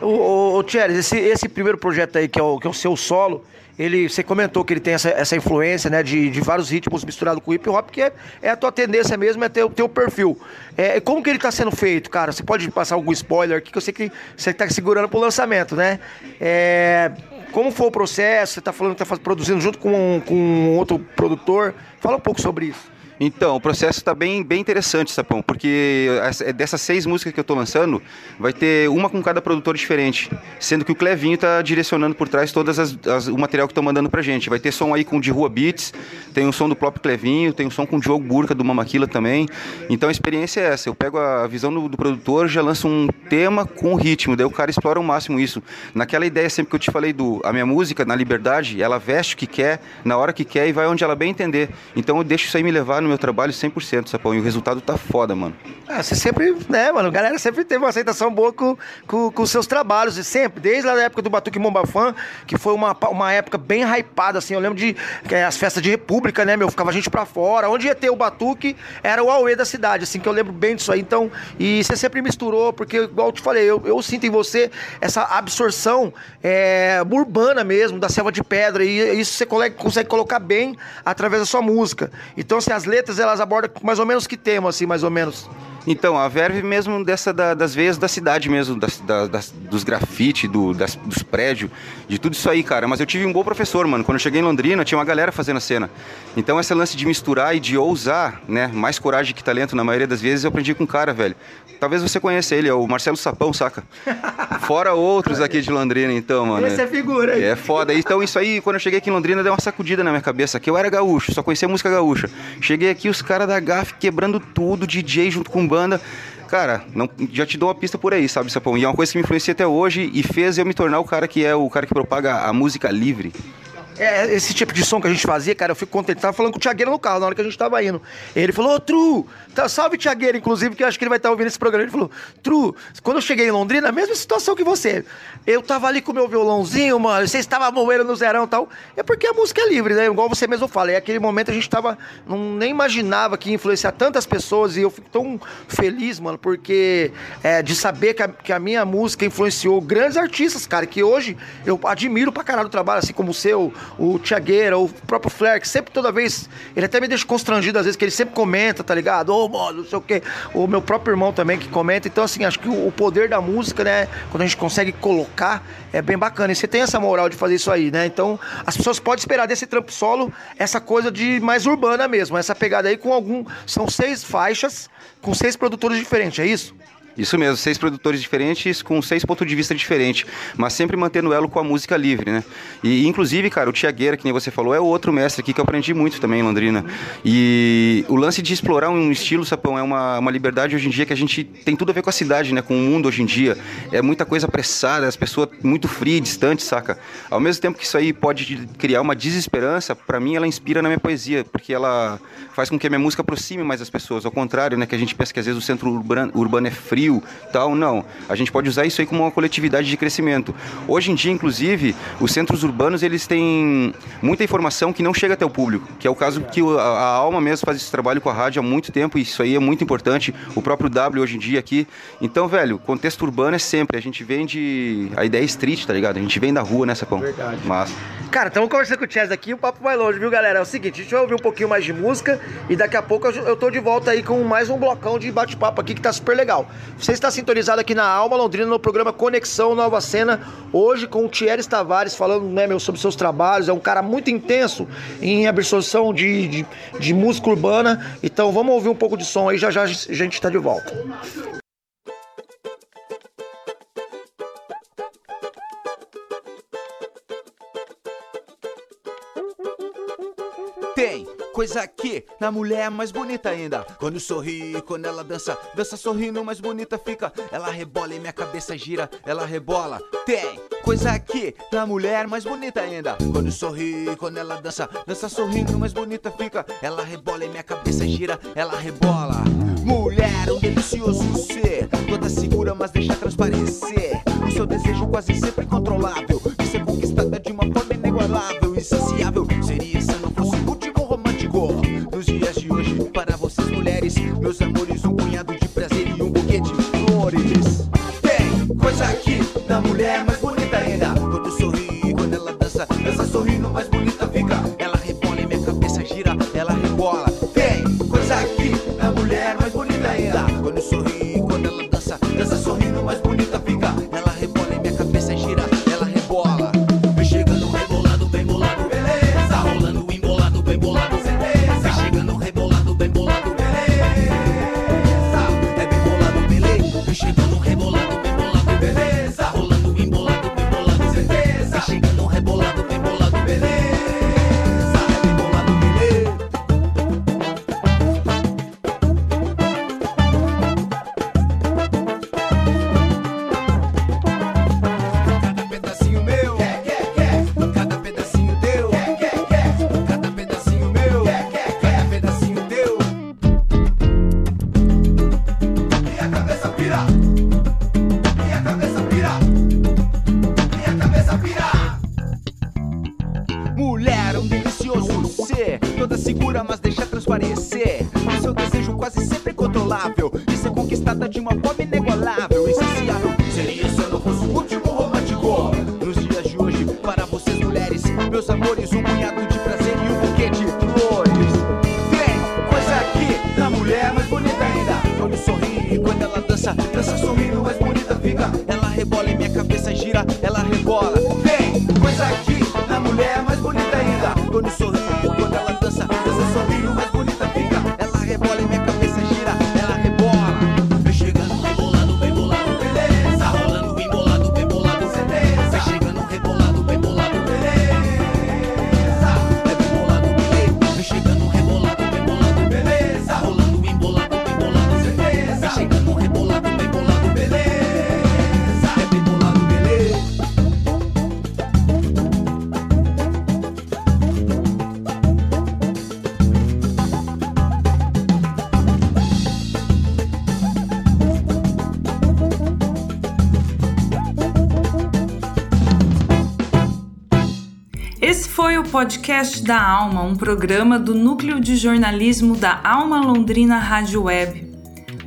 Ô, 0.00 0.62
Thierry, 0.64 0.94
esse, 0.94 1.18
esse 1.18 1.48
primeiro 1.48 1.78
projeto 1.78 2.16
aí, 2.16 2.28
que 2.28 2.38
é 2.38 2.42
o, 2.42 2.58
que 2.58 2.66
é 2.66 2.70
o 2.70 2.74
seu 2.74 2.96
solo, 2.96 3.44
ele, 3.78 4.08
você 4.08 4.22
comentou 4.22 4.64
que 4.64 4.72
ele 4.72 4.80
tem 4.80 4.94
essa, 4.94 5.08
essa 5.10 5.36
influência 5.36 5.88
né, 5.88 6.02
de, 6.02 6.30
de 6.30 6.40
vários 6.40 6.70
ritmos 6.70 7.04
misturados 7.04 7.42
com 7.42 7.54
hip 7.54 7.68
hop, 7.68 7.90
que 7.90 8.02
é, 8.02 8.12
é 8.40 8.50
a 8.50 8.56
tua 8.56 8.70
tendência 8.70 9.16
mesmo, 9.16 9.42
é 9.44 9.48
ter 9.48 9.64
o 9.64 9.70
teu 9.70 9.88
perfil. 9.88 10.38
É, 10.76 11.00
como 11.00 11.22
que 11.22 11.30
ele 11.30 11.38
está 11.38 11.50
sendo 11.50 11.70
feito, 11.70 12.10
cara? 12.10 12.32
Você 12.32 12.42
pode 12.42 12.70
passar 12.70 12.94
algum 12.94 13.12
spoiler 13.12 13.58
aqui, 13.58 13.72
que 13.72 13.78
eu 13.78 13.82
sei 13.82 13.94
que 13.94 14.12
você 14.36 14.50
está 14.50 14.68
segurando 14.68 15.08
pro 15.08 15.18
lançamento, 15.18 15.74
né? 15.74 15.98
É, 16.40 17.12
como 17.50 17.70
foi 17.70 17.86
o 17.86 17.90
processo? 17.90 18.54
Você 18.54 18.58
está 18.58 18.72
falando 18.72 18.94
que 18.94 19.02
está 19.02 19.16
produzindo 19.16 19.60
junto 19.60 19.78
com, 19.78 20.22
com 20.26 20.76
outro 20.76 20.98
produtor. 21.16 21.74
Fala 22.00 22.16
um 22.16 22.20
pouco 22.20 22.40
sobre 22.40 22.66
isso. 22.66 22.90
Então, 23.20 23.56
o 23.56 23.60
processo 23.60 23.98
está 23.98 24.14
bem, 24.14 24.42
bem 24.42 24.60
interessante, 24.60 25.12
Sapão, 25.12 25.42
porque 25.42 26.08
dessas 26.56 26.80
seis 26.80 27.06
músicas 27.06 27.32
que 27.32 27.40
eu 27.40 27.42
estou 27.42 27.56
lançando, 27.56 28.02
vai 28.38 28.52
ter 28.52 28.88
uma 28.88 29.08
com 29.08 29.22
cada 29.22 29.40
produtor 29.40 29.76
diferente, 29.76 30.30
sendo 30.58 30.84
que 30.84 30.92
o 30.92 30.94
Clevinho 30.94 31.34
está 31.34 31.62
direcionando 31.62 32.14
por 32.14 32.28
trás 32.28 32.52
todas 32.52 32.78
as, 32.78 32.98
as, 33.06 33.28
o 33.28 33.38
material 33.38 33.68
que 33.68 33.72
estão 33.72 33.82
mandando 33.82 34.10
pra 34.10 34.22
gente. 34.22 34.50
Vai 34.50 34.58
ter 34.58 34.72
som 34.72 34.94
aí 34.94 35.04
com 35.04 35.18
o 35.18 35.20
de 35.20 35.30
Rua 35.30 35.48
Beats, 35.48 35.92
tem 36.32 36.46
um 36.46 36.52
som 36.52 36.68
do 36.68 36.74
próprio 36.74 37.02
Clevinho, 37.02 37.52
tem 37.52 37.66
um 37.66 37.70
som 37.70 37.86
com 37.86 37.96
o 37.96 38.00
Diogo 38.00 38.24
Burca 38.24 38.54
do 38.54 38.64
Mamaquila 38.64 39.06
também. 39.06 39.46
Então 39.88 40.08
a 40.08 40.12
experiência 40.12 40.60
é 40.60 40.64
essa, 40.64 40.88
eu 40.88 40.94
pego 40.94 41.18
a 41.18 41.46
visão 41.46 41.72
do, 41.72 41.88
do 41.88 41.96
produtor, 41.96 42.48
já 42.48 42.62
lanço 42.62 42.88
um 42.88 43.08
tema 43.28 43.66
com 43.66 43.94
ritmo, 43.94 44.36
daí 44.36 44.46
o 44.46 44.50
cara 44.50 44.70
explora 44.70 44.98
ao 44.98 45.04
máximo 45.04 45.38
isso. 45.38 45.62
Naquela 45.94 46.26
ideia 46.26 46.48
sempre 46.48 46.70
que 46.70 46.76
eu 46.76 46.80
te 46.80 46.90
falei 46.90 47.12
do 47.12 47.40
a 47.44 47.52
minha 47.52 47.66
música, 47.66 48.04
na 48.04 48.16
liberdade, 48.16 48.82
ela 48.82 48.98
veste 48.98 49.34
o 49.34 49.38
que 49.38 49.46
quer, 49.46 49.80
na 50.04 50.16
hora 50.16 50.32
que 50.32 50.44
quer 50.44 50.68
e 50.68 50.72
vai 50.72 50.86
onde 50.86 51.04
ela 51.04 51.14
bem 51.14 51.30
entender. 51.30 51.70
Então 51.94 52.16
eu 52.18 52.24
deixo 52.24 52.46
isso 52.46 52.56
aí 52.56 52.62
me 52.62 52.70
levar 52.70 53.01
no 53.02 53.08
meu 53.08 53.18
trabalho 53.18 53.52
100%, 53.52 54.08
Sapão, 54.08 54.34
e 54.34 54.38
o 54.38 54.42
resultado 54.42 54.80
tá 54.80 54.96
foda, 54.96 55.34
mano. 55.34 55.54
Ah, 55.88 56.02
você 56.02 56.14
sempre, 56.14 56.56
né, 56.68 56.90
mano, 56.92 57.08
a 57.08 57.10
galera 57.10 57.38
sempre 57.38 57.64
teve 57.64 57.82
uma 57.82 57.90
aceitação 57.90 58.32
boa 58.32 58.52
com, 58.52 58.76
com, 59.06 59.30
com 59.30 59.46
seus 59.46 59.66
trabalhos, 59.66 60.16
e 60.16 60.24
sempre, 60.24 60.60
desde 60.60 60.88
a 60.88 60.94
época 61.02 61.22
do 61.22 61.30
Batuque 61.30 61.58
Mombafã, 61.58 62.14
que 62.46 62.56
foi 62.56 62.72
uma, 62.72 62.96
uma 63.10 63.32
época 63.32 63.58
bem 63.58 63.82
hypada, 63.82 64.38
assim, 64.38 64.54
eu 64.54 64.60
lembro 64.60 64.78
de 64.78 64.96
é, 65.30 65.44
as 65.44 65.56
festas 65.56 65.82
de 65.82 65.90
república, 65.90 66.44
né, 66.44 66.56
meu, 66.56 66.70
ficava 66.70 66.92
gente 66.92 67.10
pra 67.10 67.26
fora, 67.26 67.68
onde 67.68 67.86
ia 67.86 67.94
ter 67.94 68.10
o 68.10 68.16
Batuque, 68.16 68.76
era 69.02 69.22
o 69.22 69.30
Aue 69.30 69.56
da 69.56 69.64
cidade, 69.64 70.04
assim, 70.04 70.18
que 70.18 70.28
eu 70.28 70.32
lembro 70.32 70.52
bem 70.52 70.76
disso 70.76 70.92
aí, 70.92 71.00
então, 71.00 71.30
e 71.58 71.82
você 71.82 71.96
sempre 71.96 72.22
misturou, 72.22 72.72
porque, 72.72 72.98
igual 72.98 73.28
eu 73.28 73.32
te 73.32 73.42
falei, 73.42 73.64
eu, 73.64 73.82
eu 73.84 74.00
sinto 74.02 74.26
em 74.26 74.30
você 74.30 74.70
essa 75.00 75.22
absorção 75.24 76.12
é, 76.42 77.02
urbana 77.10 77.64
mesmo, 77.64 77.98
da 77.98 78.08
selva 78.08 78.32
de 78.32 78.42
pedra, 78.42 78.84
e 78.84 79.20
isso 79.20 79.32
você 79.34 79.46
consegue 79.46 80.08
colocar 80.08 80.38
bem 80.38 80.76
através 81.04 81.42
da 81.42 81.46
sua 81.46 81.62
música. 81.62 82.10
Então, 82.36 82.58
assim, 82.58 82.72
as 82.72 82.84
letras, 82.92 83.18
elas 83.18 83.40
abordam 83.40 83.70
mais 83.82 83.98
ou 83.98 84.06
menos 84.06 84.26
que 84.26 84.36
tema, 84.36 84.68
assim, 84.68 84.84
mais 84.86 85.02
ou 85.02 85.10
menos? 85.10 85.48
Então, 85.86 86.16
a 86.16 86.28
verve 86.28 86.62
mesmo 86.62 87.04
dessa 87.04 87.32
da, 87.32 87.54
das 87.54 87.74
veias 87.74 87.98
da 87.98 88.06
cidade 88.06 88.48
mesmo, 88.48 88.78
das, 88.78 89.00
das, 89.00 89.50
dos 89.50 89.82
grafite, 89.82 90.46
do, 90.46 90.72
das, 90.72 90.94
dos 90.96 91.22
prédios, 91.22 91.70
de 92.08 92.18
tudo 92.18 92.34
isso 92.34 92.48
aí, 92.48 92.62
cara. 92.62 92.86
Mas 92.86 93.00
eu 93.00 93.06
tive 93.06 93.26
um 93.26 93.32
bom 93.32 93.42
professor, 93.42 93.86
mano. 93.86 94.04
Quando 94.04 94.16
eu 94.16 94.20
cheguei 94.20 94.40
em 94.40 94.44
Londrina, 94.44 94.84
tinha 94.84 94.98
uma 94.98 95.04
galera 95.04 95.32
fazendo 95.32 95.56
a 95.56 95.60
cena. 95.60 95.90
Então, 96.36 96.60
esse 96.60 96.72
lance 96.72 96.96
de 96.96 97.04
misturar 97.04 97.56
e 97.56 97.60
de 97.60 97.76
ousar, 97.76 98.40
né? 98.48 98.68
Mais 98.72 98.98
coragem 98.98 99.34
que 99.34 99.42
talento, 99.42 99.74
na 99.74 99.82
maioria 99.82 100.06
das 100.06 100.20
vezes, 100.20 100.44
eu 100.44 100.48
aprendi 100.48 100.74
com 100.74 100.84
um 100.84 100.86
cara, 100.86 101.12
velho. 101.12 101.34
Talvez 101.80 102.00
você 102.00 102.20
conheça 102.20 102.54
ele, 102.54 102.68
é 102.68 102.74
o 102.74 102.86
Marcelo 102.86 103.16
Sapão, 103.16 103.52
saca? 103.52 103.82
Fora 104.62 104.94
outros 104.94 105.40
aqui 105.40 105.60
de 105.60 105.68
Londrina, 105.68 106.12
então, 106.12 106.46
mano. 106.46 106.64
Esse 106.64 106.80
é 106.80 106.86
figura 106.86 107.34
aí. 107.34 107.42
É 107.42 107.56
foda. 107.56 107.92
Então, 107.92 108.22
isso 108.22 108.38
aí, 108.38 108.60
quando 108.60 108.74
eu 108.74 108.80
cheguei 108.80 109.00
aqui 109.00 109.10
em 109.10 109.12
Londrina, 109.12 109.42
deu 109.42 109.52
uma 109.52 109.60
sacudida 109.60 110.04
na 110.04 110.10
minha 110.10 110.22
cabeça, 110.22 110.60
que 110.60 110.70
eu 110.70 110.78
era 110.78 110.88
gaúcho, 110.88 111.34
só 111.34 111.42
conhecia 111.42 111.66
música 111.66 111.90
gaúcha. 111.90 112.30
Cheguei 112.60 112.88
aqui, 112.88 113.08
os 113.08 113.20
caras 113.20 113.48
da 113.48 113.58
GAF 113.58 113.94
quebrando 113.94 114.38
tudo, 114.38 114.86
DJ 114.86 115.32
junto 115.32 115.50
com 115.50 115.66
banda 115.72 116.00
cara, 116.52 116.84
não, 116.94 117.08
já 117.32 117.46
te 117.46 117.56
dou 117.56 117.70
uma 117.70 117.74
pista 117.74 117.96
por 117.96 118.12
aí, 118.12 118.28
sabe, 118.28 118.52
Sapão? 118.52 118.76
E 118.76 118.84
é 118.84 118.86
uma 118.86 118.94
coisa 118.94 119.10
que 119.10 119.16
me 119.16 119.24
influencia 119.24 119.52
até 119.52 119.66
hoje 119.66 120.10
e 120.12 120.22
fez 120.22 120.58
eu 120.58 120.66
me 120.66 120.74
tornar 120.74 121.00
o 121.00 121.04
cara 121.04 121.26
que 121.26 121.42
é 121.42 121.54
o 121.54 121.70
cara 121.70 121.86
que 121.86 121.94
propaga 121.94 122.40
a 122.40 122.52
música 122.52 122.90
livre. 122.90 123.32
É, 123.98 124.32
esse 124.34 124.54
tipo 124.54 124.72
de 124.72 124.84
som 124.84 125.00
que 125.00 125.06
a 125.06 125.10
gente 125.10 125.26
fazia, 125.26 125.54
cara, 125.54 125.72
eu 125.72 125.76
fico 125.76 125.92
contente. 125.92 126.20
Tava 126.20 126.32
falando 126.32 126.52
com 126.52 126.58
o 126.58 126.60
Tiagueira 126.60 126.90
no 126.90 126.98
carro 126.98 127.20
na 127.20 127.26
hora 127.26 127.34
que 127.34 127.40
a 127.40 127.44
gente 127.44 127.58
tava 127.58 127.82
indo. 127.82 128.00
Ele 128.34 128.52
falou, 128.52 128.74
ô, 128.74 128.80
Tru, 128.80 129.26
tá, 129.54 129.68
salve 129.68 129.98
Tiagueira, 129.98 130.36
inclusive, 130.38 130.74
que 130.74 130.82
eu 130.82 130.86
acho 130.86 130.98
que 130.98 131.04
ele 131.04 131.10
vai 131.10 131.18
estar 131.18 131.28
tá 131.28 131.32
ouvindo 131.32 131.46
esse 131.46 131.58
programa. 131.58 131.84
Ele 131.84 131.92
falou, 131.92 132.10
Tru, 132.42 132.74
quando 133.02 133.18
eu 133.18 133.22
cheguei 133.22 133.46
em 133.46 133.50
Londrina, 133.50 133.88
a 133.88 133.92
mesma 133.92 134.14
situação 134.14 134.54
que 134.54 134.64
você. 134.64 135.04
Eu 135.46 135.60
tava 135.60 135.88
ali 135.88 136.00
com 136.00 136.12
o 136.12 136.14
meu 136.14 136.28
violãozinho, 136.28 136.98
mano, 136.98 137.26
você 137.26 137.38
estava 137.38 137.70
moendo 137.70 138.04
no 138.04 138.14
zerão 138.16 138.44
e 138.44 138.48
tal. 138.48 138.68
É 138.96 139.02
porque 139.02 139.26
a 139.26 139.32
música 139.32 139.60
é 139.60 139.68
livre, 139.68 139.94
né? 139.94 140.06
Igual 140.06 140.28
você 140.28 140.46
mesmo 140.46 140.68
fala. 140.68 140.92
É 140.92 140.96
aquele 140.96 141.18
momento 141.18 141.50
a 141.50 141.54
gente 141.54 141.68
tava. 141.68 141.98
Não, 142.26 142.54
nem 142.54 142.70
imaginava 142.70 143.36
que 143.36 143.50
ia 143.50 143.54
influenciar 143.54 143.92
tantas 143.92 144.24
pessoas. 144.24 144.76
E 144.76 144.82
eu 144.82 144.90
fico 144.90 145.08
tão 145.10 145.40
feliz, 145.68 146.20
mano, 146.20 146.38
porque 146.38 147.10
é, 147.42 147.60
de 147.60 147.74
saber 147.74 148.14
que 148.14 148.22
a, 148.22 148.28
que 148.28 148.52
a 148.52 148.58
minha 148.58 148.84
música 148.84 149.26
influenciou 149.26 149.80
grandes 149.80 150.16
artistas, 150.16 150.66
cara, 150.66 150.86
que 150.86 151.02
hoje 151.02 151.36
eu 151.66 151.78
admiro 151.84 152.32
pra 152.32 152.44
caralho 152.44 152.68
o 152.68 152.70
trabalho, 152.70 153.00
assim 153.00 153.12
como 153.12 153.32
o 153.32 153.34
seu, 153.34 153.72
o 153.98 154.18
Tiagueira, 154.18 154.78
o 154.78 154.88
próprio 154.88 155.30
Flair, 155.30 155.60
que 155.60 155.68
sempre, 155.68 155.92
toda 155.92 156.10
vez, 156.10 156.48
ele 156.74 156.86
até 156.86 157.00
me 157.00 157.08
deixa 157.08 157.26
constrangido 157.26 157.78
às 157.78 157.84
vezes, 157.84 157.96
que 157.96 158.04
ele 158.04 158.10
sempre 158.10 158.34
comenta, 158.34 158.82
tá 158.82 158.94
ligado? 158.94 159.30
Ô, 159.30 159.44
oh, 159.44 159.48
mano, 159.48 159.78
não 159.78 159.84
sei 159.84 159.98
o 159.98 160.00
quê. 160.00 160.22
O 160.54 160.66
meu 160.66 160.82
próprio 160.82 161.12
irmão 161.12 161.32
também 161.32 161.58
que 161.58 161.68
comenta. 161.68 162.08
Então, 162.08 162.24
assim, 162.24 162.44
acho 162.44 162.58
que 162.58 162.68
o 162.68 162.92
poder 162.92 163.28
da 163.28 163.40
música, 163.40 163.84
né, 163.84 164.08
quando 164.30 164.42
a 164.42 164.46
gente 164.46 164.56
consegue 164.56 164.92
colocar, 164.92 165.62
é 165.92 166.00
bem 166.02 166.16
bacana. 166.16 166.52
E 166.52 166.56
você 166.56 166.66
tem 166.66 166.82
essa 166.82 166.98
moral 166.98 167.28
de 167.28 167.36
fazer 167.36 167.54
isso 167.54 167.70
aí, 167.70 167.90
né? 167.90 168.06
Então, 168.06 168.38
as 168.66 168.76
pessoas 168.76 168.98
podem 168.98 169.20
esperar 169.20 169.46
desse 169.46 169.66
trampo 169.66 169.92
solo 169.92 170.32
essa 170.58 170.80
coisa 170.80 171.10
de 171.10 171.40
mais 171.40 171.66
urbana 171.66 172.08
mesmo, 172.08 172.36
essa 172.36 172.54
pegada 172.54 172.88
aí 172.88 172.96
com 172.96 173.12
algum. 173.12 173.44
São 173.66 173.88
seis 173.88 174.24
faixas 174.24 174.90
com 175.20 175.32
seis 175.32 175.56
produtores 175.56 175.98
diferentes, 175.98 176.38
é 176.40 176.46
isso? 176.46 176.74
Isso 177.16 177.36
mesmo, 177.38 177.56
seis 177.56 177.76
produtores 177.76 178.20
diferentes 178.20 178.82
com 178.82 179.00
seis 179.02 179.24
pontos 179.24 179.46
de 179.46 179.54
vista 179.54 179.74
diferentes, 179.74 180.24
mas 180.56 180.72
sempre 180.72 180.96
mantendo 180.96 181.32
elo 181.32 181.48
com 181.48 181.58
a 181.58 181.64
música 181.64 181.96
livre, 181.96 182.30
né? 182.30 182.44
E 182.82 183.06
inclusive, 183.06 183.50
cara, 183.50 183.68
o 183.68 183.72
Tiagueira, 183.72 184.16
que 184.16 184.24
nem 184.24 184.32
você 184.32 184.50
falou, 184.50 184.74
é 184.74 184.80
outro 184.80 185.12
mestre 185.12 185.42
aqui 185.42 185.52
que 185.52 185.60
eu 185.60 185.64
aprendi 185.64 185.92
muito 185.92 186.20
também 186.20 186.40
em 186.40 186.42
Londrina. 186.42 186.84
E 187.24 188.04
o 188.08 188.16
lance 188.16 188.40
de 188.40 188.52
explorar 188.52 188.88
um 188.90 189.12
estilo, 189.12 189.44
Sapão, 189.44 189.78
é 189.78 189.82
uma, 189.82 190.18
uma 190.18 190.30
liberdade 190.30 190.74
hoje 190.74 190.86
em 190.86 190.90
dia 190.90 191.04
que 191.04 191.12
a 191.12 191.16
gente 191.16 191.44
tem 191.44 191.76
tudo 191.76 191.90
a 191.90 191.92
ver 191.92 192.02
com 192.02 192.08
a 192.08 192.12
cidade, 192.12 192.54
né? 192.54 192.62
Com 192.62 192.74
o 192.74 192.78
mundo 192.78 193.08
hoje 193.08 193.22
em 193.22 193.26
dia. 193.26 193.58
É 193.90 194.00
muita 194.00 194.24
coisa 194.24 194.46
apressada, 194.46 195.06
as 195.06 195.16
pessoas 195.16 195.50
muito 195.62 195.88
frias, 195.88 196.22
distantes, 196.22 196.64
saca? 196.64 196.98
Ao 197.30 197.40
mesmo 197.40 197.60
tempo 197.60 197.78
que 197.78 197.84
isso 197.84 197.98
aí 197.98 198.12
pode 198.12 198.68
criar 198.78 199.02
uma 199.02 199.14
desesperança, 199.14 199.94
para 199.94 200.18
mim 200.18 200.34
ela 200.36 200.46
inspira 200.46 200.80
na 200.80 200.88
minha 200.88 201.00
poesia, 201.00 201.44
porque 201.44 201.74
ela 201.74 202.18
faz 202.54 202.70
com 202.70 202.78
que 202.78 202.86
a 202.86 202.90
minha 202.90 202.98
música 202.98 203.20
aproxime 203.22 203.62
mais 203.62 203.82
as 203.82 203.90
pessoas. 203.90 204.24
Ao 204.24 204.32
contrário, 204.32 204.78
né? 204.78 204.86
Que 204.86 204.94
a 204.94 204.98
gente 204.98 205.14
pensa 205.14 205.32
que 205.32 205.40
às 205.40 205.46
vezes 205.46 205.62
o 205.62 205.64
centro 205.64 205.90
urbano, 205.90 206.32
urbano 206.34 206.66
é 206.68 206.70
frio 206.70 207.01
frio, 207.02 207.22
tal, 207.52 207.74
não. 207.74 208.04
A 208.28 208.36
gente 208.36 208.52
pode 208.52 208.68
usar 208.68 208.86
isso 208.86 209.00
aí 209.00 209.06
como 209.06 209.22
uma 209.22 209.30
coletividade 209.30 209.88
de 209.88 209.96
crescimento. 209.96 210.54
Hoje 210.86 211.10
em 211.10 211.14
dia, 211.14 211.32
inclusive, 211.32 211.94
os 212.20 212.32
centros 212.32 212.62
urbanos, 212.62 213.02
eles 213.02 213.26
têm 213.26 213.92
muita 214.22 214.44
informação 214.44 214.92
que 214.92 215.02
não 215.02 215.12
chega 215.12 215.34
até 215.34 215.44
o 215.44 215.50
público, 215.50 215.88
que 215.98 216.06
é 216.06 216.10
o 216.10 216.14
caso 216.14 216.42
que 216.42 216.60
a, 216.60 216.80
a 216.80 217.14
Alma 217.16 217.40
mesmo 217.40 217.66
faz 217.66 217.76
esse 217.76 217.90
trabalho 217.90 218.20
com 218.20 218.30
a 218.30 218.32
rádio 218.32 218.60
há 218.60 218.62
muito 218.62 218.92
tempo, 218.92 219.18
e 219.18 219.22
isso 219.22 219.42
aí 219.42 219.54
é 219.54 219.58
muito 219.58 219.82
importante, 219.82 220.34
o 220.54 220.62
próprio 220.62 220.88
W 220.88 221.22
hoje 221.22 221.36
em 221.36 221.38
dia 221.38 221.58
aqui. 221.58 221.86
Então, 222.20 222.46
velho, 222.46 222.78
contexto 222.78 223.22
urbano 223.22 223.56
é 223.56 223.58
sempre, 223.58 223.98
a 223.98 224.00
gente 224.00 224.22
vem 224.22 224.46
a 225.16 225.24
ideia 225.24 225.42
é 225.42 225.44
street, 225.44 225.84
tá 225.84 225.92
ligado? 225.92 226.16
A 226.16 226.20
gente 226.20 226.38
vem 226.40 226.52
da 226.52 226.62
rua 226.62 226.86
nessa 226.86 227.06
pão. 227.06 227.20
Verdade. 227.20 227.66
Massa. 227.66 227.94
Cara, 228.30 228.48
estamos 228.48 228.70
conversando 228.70 228.98
com 228.98 229.04
o 229.04 229.10
Chess 229.10 229.30
aqui, 229.30 229.52
o 229.52 229.58
papo 229.58 229.82
vai 229.82 229.94
longe, 229.94 230.18
viu, 230.18 230.30
galera? 230.30 230.58
É 230.58 230.62
o 230.62 230.64
seguinte, 230.64 231.02
deixa 231.02 231.16
eu 231.16 231.20
ouvir 231.20 231.34
um 231.34 231.38
pouquinho 231.38 231.68
mais 231.68 231.84
de 231.84 231.92
música 231.92 232.40
e 232.68 232.74
daqui 232.74 232.96
a 232.96 233.02
pouco 233.02 233.28
eu 233.28 233.54
tô 233.56 233.70
de 233.70 233.78
volta 233.78 234.10
aí 234.10 234.22
com 234.22 234.42
mais 234.42 234.70
um 234.70 234.78
blocão 234.78 235.18
de 235.18 235.30
bate-papo 235.30 235.80
aqui 235.80 235.94
que 235.94 236.00
tá 236.00 236.10
super 236.12 236.34
legal. 236.34 236.66
Você 236.98 237.12
está 237.12 237.30
sintonizado 237.30 237.80
aqui 237.80 237.94
na 237.94 238.04
Alma 238.04 238.36
Londrina 238.36 238.66
no 238.66 238.78
programa 238.78 239.12
Conexão 239.12 239.74
Nova 239.74 240.00
Cena, 240.00 240.40
hoje 240.72 241.06
com 241.06 241.24
o 241.24 241.28
Thierry 241.28 241.64
Tavares 241.64 242.14
falando, 242.14 242.44
né, 242.44 242.66
meu, 242.66 242.78
sobre 242.78 243.00
seus 243.00 243.16
trabalhos. 243.16 243.68
É 243.68 243.72
um 243.72 243.80
cara 243.80 244.02
muito 244.02 244.30
intenso 244.30 244.86
em 245.20 245.46
absorção 245.46 246.12
de, 246.12 246.48
de, 246.48 246.66
de 247.00 247.14
música 247.14 247.50
urbana. 247.50 248.16
Então 248.22 248.52
vamos 248.52 248.74
ouvir 248.74 248.88
um 248.88 248.94
pouco 248.94 249.16
de 249.16 249.24
som 249.24 249.48
aí, 249.48 249.58
já 249.58 249.70
já 249.70 249.82
a 249.82 249.86
gente 249.86 250.34
está 250.34 250.48
de 250.48 250.58
volta. 250.58 251.61
Coisa 261.52 261.86
que 261.86 262.24
na 262.40 262.50
mulher 262.50 262.86
é 262.86 262.90
mais 262.90 263.12
bonita 263.12 263.50
ainda. 263.50 263.84
Quando 263.98 264.18
sorri, 264.18 264.80
quando 264.86 265.04
ela 265.04 265.22
dança, 265.22 265.56
dança 265.74 265.96
sorrindo, 265.96 266.42
mais 266.42 266.60
bonita 266.60 266.98
fica. 266.98 267.32
Ela 267.50 267.70
rebola 267.70 268.14
e 268.14 268.18
minha 268.18 268.32
cabeça 268.32 268.76
gira, 268.76 269.08
ela 269.24 269.44
rebola. 269.44 270.00
Tem 270.24 270.58
coisa 270.82 271.18
que 271.18 271.54
na 271.70 271.86
mulher 271.86 272.24
é 272.24 272.26
mais 272.26 272.44
bonita 272.44 272.80
ainda. 272.80 273.16
Quando 273.32 273.52
sorri, 273.52 274.16
quando 274.16 274.38
ela 274.38 274.60
dança, 274.60 274.88
dança 275.06 275.28
sorrindo, 275.28 275.78
mais 275.78 275.92
bonita 275.92 276.30
fica. 276.30 276.64
Ela 276.80 277.04
rebola 277.04 277.44
e 277.44 277.48
minha 277.48 277.62
cabeça 277.62 278.06
gira, 278.06 278.40
ela 278.54 278.76
rebola. 278.78 279.44
Mulher, 279.84 280.50
um 280.50 280.58
delicioso 280.58 281.36
ser, 281.36 281.88
toda 282.08 282.28
segura, 282.30 282.74
mas 282.74 282.90
deixa 282.90 283.14
transparecer. 283.14 284.22
O 284.46 284.50
seu 284.50 284.64
desejo 284.64 285.06
quase 285.08 285.34
sempre 285.34 285.66
controlável, 285.66 286.40
de 286.58 286.66
ser 286.66 286.84
conquistada 286.84 287.38
de 287.38 287.52
uma 287.52 287.64
forma 287.72 287.94
inigualável, 287.94 288.74
insaciável. 288.74 289.46
Transparecer. 367.22 368.06
Seu 368.40 368.52
desejo 368.52 368.96
quase 368.96 369.24
sempre 369.24 369.52
controlável, 369.54 370.21
podcast 438.92 439.62
da 439.62 439.82
Alma, 439.82 440.22
um 440.22 440.36
programa 440.36 440.98
do 440.98 441.14
Núcleo 441.14 441.58
de 441.58 441.76
Jornalismo 441.76 442.54
da 442.54 442.78
Alma 442.84 443.22
Londrina 443.22 443.78
Rádio 443.78 444.24
Web. 444.24 444.70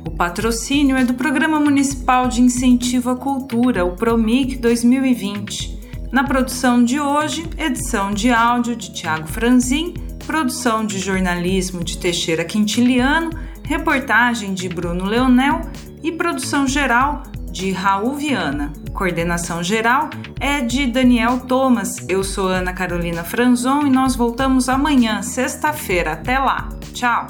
O 0.06 0.10
patrocínio 0.12 0.96
é 0.96 1.04
do 1.04 1.14
Programa 1.14 1.58
Municipal 1.58 2.28
de 2.28 2.40
Incentivo 2.40 3.10
à 3.10 3.16
Cultura, 3.16 3.84
o 3.84 3.96
PROMIC 3.96 4.58
2020. 4.58 5.80
Na 6.12 6.22
produção 6.22 6.84
de 6.84 7.00
hoje, 7.00 7.44
edição 7.58 8.12
de 8.12 8.30
áudio 8.30 8.76
de 8.76 8.94
Tiago 8.94 9.26
Franzin, 9.26 9.94
produção 10.24 10.86
de 10.86 11.00
jornalismo 11.00 11.82
de 11.82 11.98
Teixeira 11.98 12.44
Quintiliano, 12.44 13.30
reportagem 13.64 14.54
de 14.54 14.68
Bruno 14.68 15.06
Leonel 15.06 15.60
e 16.04 16.12
produção 16.12 16.68
geral 16.68 17.24
de 17.50 17.72
Raul 17.72 18.14
Viana. 18.14 18.72
Coordenação 18.92 19.60
geral 19.60 20.08
é 20.40 20.60
de 20.60 20.86
Daniel 20.86 21.40
Thomas. 21.40 21.96
Eu 22.08 22.22
sou 22.22 22.48
Ana 22.48 22.72
Carolina 22.72 23.24
Franzon 23.24 23.86
e 23.86 23.90
nós 23.90 24.14
voltamos 24.14 24.68
amanhã, 24.68 25.22
sexta-feira. 25.22 26.12
Até 26.12 26.38
lá. 26.38 26.68
Tchau. 26.92 27.26